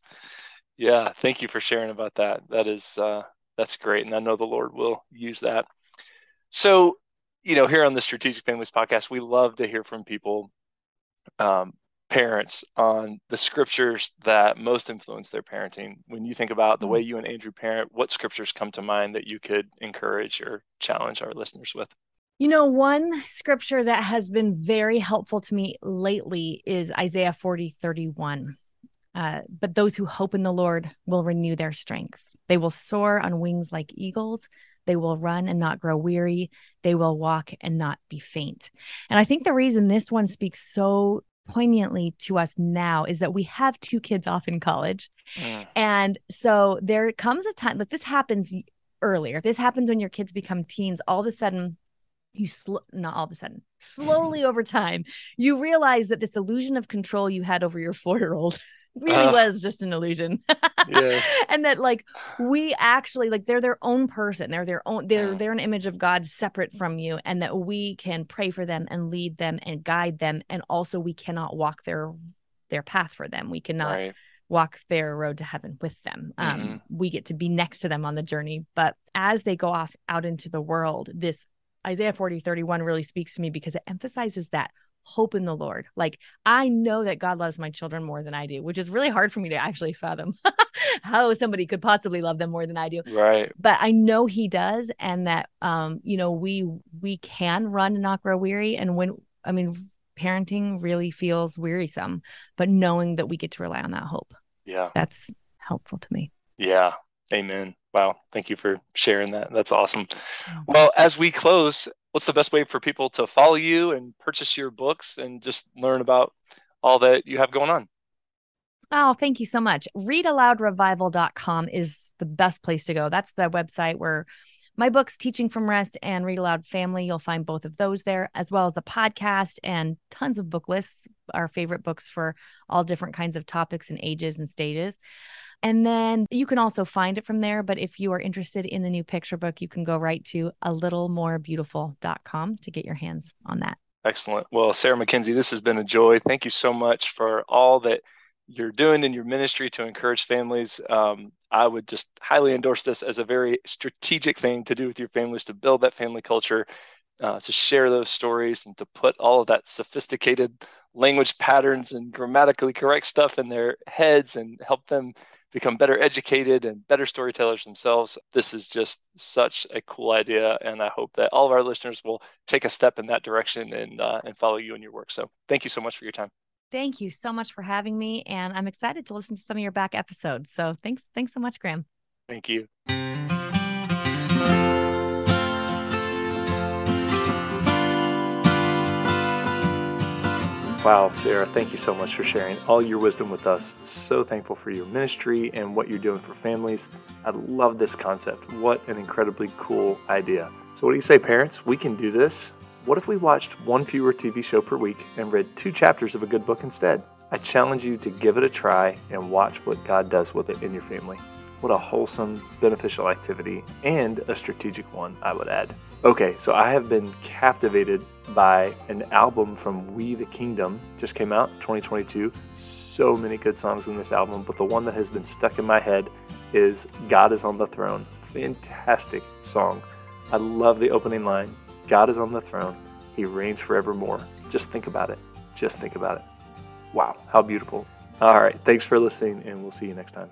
Yeah, 0.78 1.13
thank 1.22 1.41
you 1.41 1.47
for 1.47 1.59
sharing 1.59 1.89
about 1.89 2.16
that. 2.16 2.41
That 2.49 2.68
is 2.68 2.97
uh 2.97 3.24
that's 3.57 3.78
great 3.78 4.05
and 4.05 4.13
I 4.13 4.20
know 4.20 4.36
the 4.36 4.43
Lord 4.43 4.74
will 4.74 5.03
use 5.11 5.39
that. 5.39 5.66
So, 6.49 6.97
you 7.43 7.55
know, 7.55 7.68
here 7.68 7.84
on 7.84 7.93
the 7.93 8.01
Strategic 8.01 8.43
Families 8.43 8.72
podcast, 8.72 9.09
we 9.09 9.20
love 9.20 9.55
to 9.55 9.68
hear 9.68 9.84
from 9.84 10.03
people 10.03 10.51
um, 11.39 11.74
parents 12.16 12.63
on 12.78 13.20
the 13.28 13.36
scriptures 13.36 14.13
that 14.24 14.57
most 14.57 14.89
influence 14.89 15.30
their 15.30 15.43
parenting. 15.43 15.97
When 16.07 16.24
you 16.24 16.34
think 16.34 16.49
about 16.49 16.80
the 16.80 16.88
way 16.88 17.03
mm. 17.03 17.07
you 17.07 17.18
and 17.18 17.28
Andrew 17.28 17.51
parent, 17.51 17.89
what 17.91 18.09
scriptures 18.09 18.53
come 18.53 18.72
to 18.72 18.82
mind 18.82 19.16
that 19.16 19.28
you 19.28 19.38
could 19.38 19.68
encourage 19.82 20.39
or 20.39 20.63
challenge 20.80 21.22
our 21.22 21.34
listeners 21.34 21.74
with? 21.76 21.89
You 22.39 22.47
know, 22.47 22.68
one 22.68 23.22
scripture 23.26 23.84
that 23.84 24.05
has 24.05 24.30
been 24.30 24.55
very 24.55 24.99
helpful 24.99 25.41
to 25.41 25.53
me 25.53 25.76
lately 25.82 26.63
is 26.66 26.89
Isaiah 26.97 27.34
40 27.34 27.76
31. 27.82 28.55
Uh, 29.13 29.41
but 29.49 29.76
those 29.76 29.97
who 29.97 30.05
hope 30.05 30.34
in 30.34 30.43
the 30.43 30.53
Lord 30.53 30.89
will 31.05 31.26
renew 31.26 31.57
their 31.57 31.74
strength. 31.74 32.22
They 32.47 32.55
will 32.55 32.70
soar 32.70 33.20
on 33.20 33.41
wings 33.41 33.74
like 33.74 33.91
eagles. 33.93 34.47
They 34.86 34.95
will 34.95 35.18
run 35.18 35.49
and 35.49 35.59
not 35.59 35.82
grow 35.82 35.97
weary. 35.97 36.49
They 36.82 36.95
will 36.95 37.18
walk 37.18 37.51
and 37.59 37.78
not 37.78 37.99
be 38.07 38.20
faint. 38.20 38.72
And 39.09 39.20
I 39.20 39.26
think 39.26 39.43
the 39.43 39.53
reason 39.53 39.89
this 39.89 40.09
one 40.09 40.28
speaks 40.28 40.74
so 40.74 41.24
poignantly 41.47 42.13
to 42.19 42.37
us 42.37 42.55
now 42.57 43.05
is 43.05 43.19
that 43.19 43.33
we 43.33 43.43
have 43.43 43.79
two 43.79 43.99
kids 43.99 44.27
off 44.27 44.47
in 44.47 44.59
college. 44.59 45.09
Mm. 45.37 45.67
And 45.75 46.19
so 46.29 46.79
there 46.81 47.11
comes 47.11 47.45
a 47.45 47.53
time 47.53 47.77
like 47.77 47.89
this 47.89 48.03
happens 48.03 48.53
earlier. 49.01 49.41
This 49.41 49.57
happens 49.57 49.89
when 49.89 49.99
your 49.99 50.09
kids 50.09 50.31
become 50.31 50.63
teens. 50.63 51.01
All 51.07 51.19
of 51.19 51.27
a 51.27 51.31
sudden, 51.31 51.77
you 52.33 52.47
sl- 52.47 52.77
not 52.91 53.15
all 53.15 53.25
of 53.25 53.31
a 53.31 53.35
sudden, 53.35 53.61
slowly 53.79 54.43
over 54.43 54.63
time, 54.63 55.03
you 55.37 55.61
realize 55.61 56.07
that 56.07 56.19
this 56.19 56.35
illusion 56.35 56.77
of 56.77 56.87
control 56.87 57.29
you 57.29 57.43
had 57.43 57.63
over 57.63 57.79
your 57.79 57.93
four 57.93 58.19
year 58.19 58.33
old 58.33 58.59
really 58.95 59.27
uh, 59.27 59.31
was 59.31 59.61
just 59.61 59.81
an 59.81 59.93
illusion. 59.93 60.43
yes. 60.87 61.43
And 61.49 61.65
that 61.65 61.79
like 61.79 62.05
we 62.39 62.75
actually 62.77 63.29
like 63.29 63.45
they're 63.45 63.61
their 63.61 63.77
own 63.81 64.07
person. 64.07 64.51
They're 64.51 64.65
their 64.65 64.81
own 64.85 65.07
they're 65.07 65.33
mm. 65.33 65.37
they're 65.37 65.51
an 65.51 65.59
image 65.59 65.85
of 65.85 65.97
God 65.97 66.25
separate 66.25 66.73
from 66.73 66.99
you 66.99 67.19
and 67.25 67.41
that 67.41 67.57
we 67.57 67.95
can 67.95 68.25
pray 68.25 68.51
for 68.51 68.65
them 68.65 68.87
and 68.89 69.09
lead 69.09 69.37
them 69.37 69.59
and 69.63 69.83
guide 69.83 70.19
them 70.19 70.41
and 70.49 70.63
also 70.69 70.99
we 70.99 71.13
cannot 71.13 71.55
walk 71.55 71.83
their 71.83 72.11
their 72.69 72.83
path 72.83 73.13
for 73.13 73.27
them. 73.27 73.49
We 73.49 73.61
cannot 73.61 73.93
right. 73.93 74.13
walk 74.49 74.79
their 74.89 75.15
road 75.15 75.37
to 75.39 75.43
heaven 75.43 75.77
with 75.81 76.01
them. 76.03 76.33
Um 76.37 76.61
mm-hmm. 76.61 76.75
we 76.89 77.09
get 77.09 77.25
to 77.25 77.33
be 77.33 77.49
next 77.49 77.79
to 77.79 77.89
them 77.89 78.05
on 78.05 78.15
the 78.15 78.23
journey, 78.23 78.65
but 78.75 78.95
as 79.13 79.43
they 79.43 79.55
go 79.55 79.69
off 79.69 79.95
out 80.09 80.25
into 80.25 80.49
the 80.49 80.61
world, 80.61 81.09
this 81.13 81.47
Isaiah 81.85 82.13
40 82.13 82.39
31 82.39 82.81
really 82.81 83.03
speaks 83.03 83.35
to 83.35 83.41
me 83.41 83.49
because 83.49 83.75
it 83.75 83.83
emphasizes 83.87 84.49
that 84.49 84.71
hope 85.05 85.35
in 85.35 85.45
the 85.45 85.55
Lord. 85.55 85.87
Like 85.95 86.19
I 86.45 86.67
know 86.67 87.03
that 87.03 87.19
God 87.19 87.37
loves 87.37 87.59
my 87.59 87.69
children 87.69 88.03
more 88.03 88.23
than 88.23 88.33
I 88.33 88.47
do, 88.47 88.61
which 88.63 88.77
is 88.77 88.89
really 88.89 89.09
hard 89.09 89.31
for 89.31 89.39
me 89.39 89.49
to 89.49 89.55
actually 89.55 89.93
fathom 89.93 90.33
how 91.03 91.33
somebody 91.35 91.67
could 91.67 91.81
possibly 91.81 92.21
love 92.21 92.39
them 92.39 92.49
more 92.49 92.65
than 92.65 92.75
I 92.75 92.89
do. 92.89 93.01
Right. 93.07 93.51
But 93.57 93.77
I 93.79 93.91
know 93.91 94.25
he 94.25 94.47
does 94.47 94.89
and 94.99 95.27
that 95.27 95.49
um 95.61 96.01
you 96.03 96.17
know 96.17 96.31
we 96.31 96.67
we 97.01 97.17
can 97.17 97.67
run 97.67 97.93
and 97.93 98.01
not 98.01 98.23
grow 98.23 98.35
weary 98.35 98.75
and 98.75 98.95
when 98.95 99.11
I 99.43 99.51
mean 99.51 99.89
parenting 100.17 100.81
really 100.81 101.11
feels 101.11 101.57
wearisome, 101.57 102.23
but 102.57 102.69
knowing 102.69 103.17
that 103.17 103.27
we 103.29 103.37
get 103.37 103.51
to 103.51 103.63
rely 103.63 103.81
on 103.81 103.91
that 103.91 104.03
hope. 104.03 104.33
Yeah. 104.65 104.89
That's 104.95 105.29
helpful 105.57 105.99
to 105.99 106.07
me. 106.11 106.31
Yeah. 106.57 106.93
Amen. 107.33 107.75
Wow. 107.93 108.17
Thank 108.31 108.49
you 108.49 108.55
for 108.55 108.79
sharing 108.93 109.31
that. 109.31 109.51
That's 109.51 109.71
awesome. 109.71 110.07
Well, 110.67 110.91
as 110.97 111.17
we 111.17 111.31
close, 111.31 111.87
what's 112.16 112.28
the 112.28 112.32
best 112.32 112.53
way 112.53 112.63
for 112.63 112.80
people 112.80 113.09
to 113.09 113.28
follow 113.28 113.55
you 113.55 113.91
and 113.91 114.18
purchase 114.20 114.55
your 114.55 114.72
books 114.72 115.18
and 115.18 115.41
just 115.41 115.68
learn 115.76 115.99
about 115.99 116.32
all 116.82 116.97
that 116.97 117.28
you 117.28 117.39
have 117.39 117.51
going 117.51 117.70
on? 117.70 117.89
Oh, 118.89 119.13
thank 119.13 119.41
you 119.41 119.45
so 119.45 119.59
much. 119.59 119.86
Readaloudrevival.com 119.97 121.68
is 121.68 122.13
the 122.18 122.26
best 122.26 122.63
place 122.63 122.86
to 122.86 122.93
go. 122.93 123.09
That's 123.09 123.34
the 123.34 123.49
website 123.49 123.97
where 123.97 124.26
my 124.78 124.88
books, 124.88 125.18
Teaching 125.18 125.49
from 125.49 125.70
Rest 125.70 125.97
and 126.01 126.26
Read 126.26 126.39
Aloud 126.39 126.66
Family, 126.66 127.05
you'll 127.05 127.20
find 127.20 127.45
both 127.45 127.66
of 127.66 127.76
those 127.76 128.03
there, 128.03 128.30
as 128.34 128.49
well 128.49 128.68
as 128.68 128.76
the 128.76 128.82
podcast 128.82 129.57
and 129.61 129.97
tons 130.09 130.39
of 130.39 130.49
book 130.49 130.70
lists, 130.70 131.09
our 131.34 131.49
favorite 131.49 131.84
books 131.84 132.07
for 132.07 132.34
all 132.70 132.86
different 132.86 133.13
kinds 133.13 133.36
of 133.36 133.45
topics 133.45 133.89
and 133.89 133.99
ages 134.01 134.39
and 134.39 134.49
stages. 134.49 134.97
And 135.63 135.85
then 135.85 136.25
you 136.29 136.45
can 136.45 136.57
also 136.57 136.85
find 136.85 137.17
it 137.17 137.25
from 137.25 137.41
there. 137.41 137.63
But 137.63 137.79
if 137.79 137.99
you 137.99 138.11
are 138.11 138.19
interested 138.19 138.65
in 138.65 138.83
the 138.83 138.89
new 138.89 139.03
picture 139.03 139.37
book, 139.37 139.61
you 139.61 139.67
can 139.67 139.83
go 139.83 139.97
right 139.97 140.23
to 140.25 140.51
a 140.61 140.73
little 140.73 141.09
more 141.09 141.39
beautiful.com 141.39 142.57
to 142.57 142.71
get 142.71 142.85
your 142.85 142.95
hands 142.95 143.33
on 143.45 143.59
that. 143.59 143.77
Excellent. 144.03 144.45
Well, 144.51 144.73
Sarah 144.73 144.97
Mackenzie, 144.97 145.33
this 145.33 145.49
has 145.49 145.61
been 145.61 145.79
a 145.79 145.83
joy. 145.83 146.19
Thank 146.19 146.45
you 146.45 146.51
so 146.51 146.71
much 146.71 147.09
for 147.09 147.43
all 147.49 147.79
that 147.81 148.01
you're 148.47 148.71
doing 148.71 149.03
in 149.03 149.13
your 149.13 149.23
ministry 149.23 149.69
to 149.71 149.85
encourage 149.85 150.23
families. 150.23 150.79
Um, 150.89 151.31
I 151.49 151.67
would 151.67 151.87
just 151.87 152.07
highly 152.21 152.53
endorse 152.53 152.83
this 152.83 153.01
as 153.01 153.17
a 153.17 153.23
very 153.23 153.59
strategic 153.65 154.37
thing 154.37 154.63
to 154.65 154.75
do 154.75 154.87
with 154.87 154.99
your 154.99 155.09
families 155.09 155.45
to 155.45 155.53
build 155.53 155.81
that 155.81 155.95
family 155.95 156.21
culture, 156.21 156.67
uh, 157.19 157.39
to 157.39 157.51
share 157.51 157.89
those 157.89 158.09
stories, 158.09 158.65
and 158.67 158.77
to 158.77 158.85
put 158.85 159.15
all 159.19 159.41
of 159.41 159.47
that 159.47 159.67
sophisticated 159.67 160.63
language 160.93 161.37
patterns 161.37 161.91
and 161.91 162.11
grammatically 162.11 162.73
correct 162.73 163.07
stuff 163.07 163.39
in 163.39 163.49
their 163.49 163.77
heads 163.87 164.35
and 164.35 164.59
help 164.65 164.85
them 164.87 165.13
become 165.55 165.77
better 165.77 165.97
educated 166.01 166.65
and 166.65 166.85
better 166.89 167.05
storytellers 167.05 167.63
themselves. 167.63 168.17
This 168.33 168.53
is 168.53 168.67
just 168.67 168.99
such 169.15 169.65
a 169.73 169.81
cool 169.81 170.11
idea, 170.11 170.57
and 170.61 170.83
I 170.83 170.89
hope 170.89 171.11
that 171.15 171.29
all 171.31 171.45
of 171.45 171.53
our 171.53 171.63
listeners 171.63 172.01
will 172.03 172.21
take 172.45 172.65
a 172.65 172.69
step 172.69 172.99
in 172.99 173.05
that 173.07 173.23
direction 173.23 173.71
and 173.71 174.01
uh, 174.01 174.19
and 174.25 174.37
follow 174.37 174.57
you 174.57 174.75
in 174.75 174.81
your 174.81 174.91
work. 174.91 175.11
So, 175.11 175.31
thank 175.47 175.63
you 175.63 175.69
so 175.69 175.79
much 175.79 175.97
for 175.97 176.03
your 176.03 176.11
time. 176.11 176.27
Thank 176.73 176.99
you 176.99 177.09
so 177.09 177.31
much 177.31 177.53
for 177.53 177.61
having 177.61 177.97
me, 177.97 178.23
and 178.23 178.51
I'm 178.51 178.67
excited 178.67 179.05
to 179.05 179.13
listen 179.13 179.37
to 179.37 179.41
some 179.41 179.55
of 179.55 179.63
your 179.63 179.71
back 179.71 179.95
episodes. 179.95 180.51
So, 180.51 180.75
thanks, 180.83 181.03
thanks 181.15 181.33
so 181.33 181.39
much, 181.39 181.57
Graham. 181.57 181.85
Thank 182.27 182.49
you. 182.49 182.67
Wow, 190.86 191.11
Sarah, 191.13 191.47
thank 191.47 191.71
you 191.71 191.79
so 191.79 191.95
much 191.95 192.13
for 192.13 192.23
sharing 192.23 192.59
all 192.67 192.79
your 192.79 192.99
wisdom 192.99 193.31
with 193.31 193.47
us. 193.47 193.75
So 193.81 194.23
thankful 194.23 194.55
for 194.55 194.69
your 194.69 194.86
ministry 194.86 195.49
and 195.55 195.75
what 195.75 195.88
you're 195.88 195.97
doing 195.97 196.19
for 196.19 196.36
families. 196.36 196.89
I 197.25 197.31
love 197.31 197.79
this 197.79 197.95
concept. 197.95 198.53
What 198.53 198.88
an 198.88 198.97
incredibly 198.97 199.49
cool 199.57 199.97
idea. 200.09 200.51
So, 200.75 200.86
what 200.86 200.91
do 200.91 200.95
you 200.97 201.01
say, 201.01 201.17
parents? 201.17 201.65
We 201.65 201.75
can 201.75 201.95
do 201.95 202.11
this. 202.11 202.53
What 202.86 202.99
if 202.99 203.07
we 203.07 203.17
watched 203.17 203.59
one 203.61 203.83
fewer 203.83 204.13
TV 204.13 204.43
show 204.43 204.61
per 204.61 204.77
week 204.77 204.99
and 205.17 205.31
read 205.31 205.47
two 205.55 205.71
chapters 205.71 206.13
of 206.13 206.21
a 206.21 206.27
good 206.27 206.45
book 206.45 206.61
instead? 206.61 207.01
I 207.31 207.39
challenge 207.39 207.83
you 207.83 207.97
to 207.97 208.11
give 208.11 208.38
it 208.38 208.43
a 208.43 208.49
try 208.49 208.95
and 209.09 209.31
watch 209.31 209.65
what 209.65 209.83
God 209.86 210.11
does 210.11 210.36
with 210.36 210.51
it 210.51 210.61
in 210.61 210.71
your 210.71 210.83
family. 210.83 211.17
What 211.61 211.71
a 211.71 211.77
wholesome, 211.77 212.41
beneficial 212.61 213.09
activity 213.09 213.63
and 213.83 214.19
a 214.27 214.35
strategic 214.35 214.91
one, 214.93 215.17
I 215.21 215.33
would 215.33 215.47
add. 215.47 215.73
Okay, 216.03 216.35
so 216.37 216.53
I 216.53 216.71
have 216.71 216.87
been 216.87 217.11
captivated 217.23 218.03
by 218.29 218.73
an 218.89 219.03
album 219.11 219.55
from 219.55 219.93
We 219.95 220.15
the 220.15 220.25
Kingdom, 220.25 220.79
just 220.97 221.15
came 221.15 221.31
out 221.31 221.49
2022. 221.61 222.31
So 222.53 223.15
many 223.17 223.37
good 223.37 223.57
songs 223.57 223.87
in 223.87 223.97
this 223.97 224.11
album, 224.11 224.43
but 224.43 224.57
the 224.57 224.65
one 224.65 224.85
that 224.85 224.93
has 224.93 225.09
been 225.09 225.25
stuck 225.25 225.57
in 225.57 225.65
my 225.65 225.79
head 225.79 226.09
is 226.53 226.87
God 227.09 227.31
is 227.31 227.43
on 227.43 227.57
the 227.57 227.67
Throne. 227.67 228.05
Fantastic 228.21 229.23
song. 229.43 229.81
I 230.31 230.37
love 230.37 230.79
the 230.79 230.91
opening 230.91 231.25
line 231.25 231.53
God 231.87 232.09
is 232.09 232.17
on 232.17 232.31
the 232.31 232.41
throne, 232.41 232.75
He 233.15 233.25
reigns 233.25 233.61
forevermore. 233.61 234.19
Just 234.49 234.71
think 234.71 234.87
about 234.87 235.09
it. 235.09 235.19
Just 235.53 235.79
think 235.79 235.95
about 235.95 236.17
it. 236.17 236.23
Wow, 236.93 237.15
how 237.27 237.41
beautiful. 237.41 237.85
All 238.21 238.35
right, 238.35 238.57
thanks 238.63 238.85
for 238.85 238.99
listening, 238.99 239.43
and 239.45 239.61
we'll 239.61 239.71
see 239.71 239.85
you 239.85 239.93
next 239.93 240.13
time. 240.13 240.29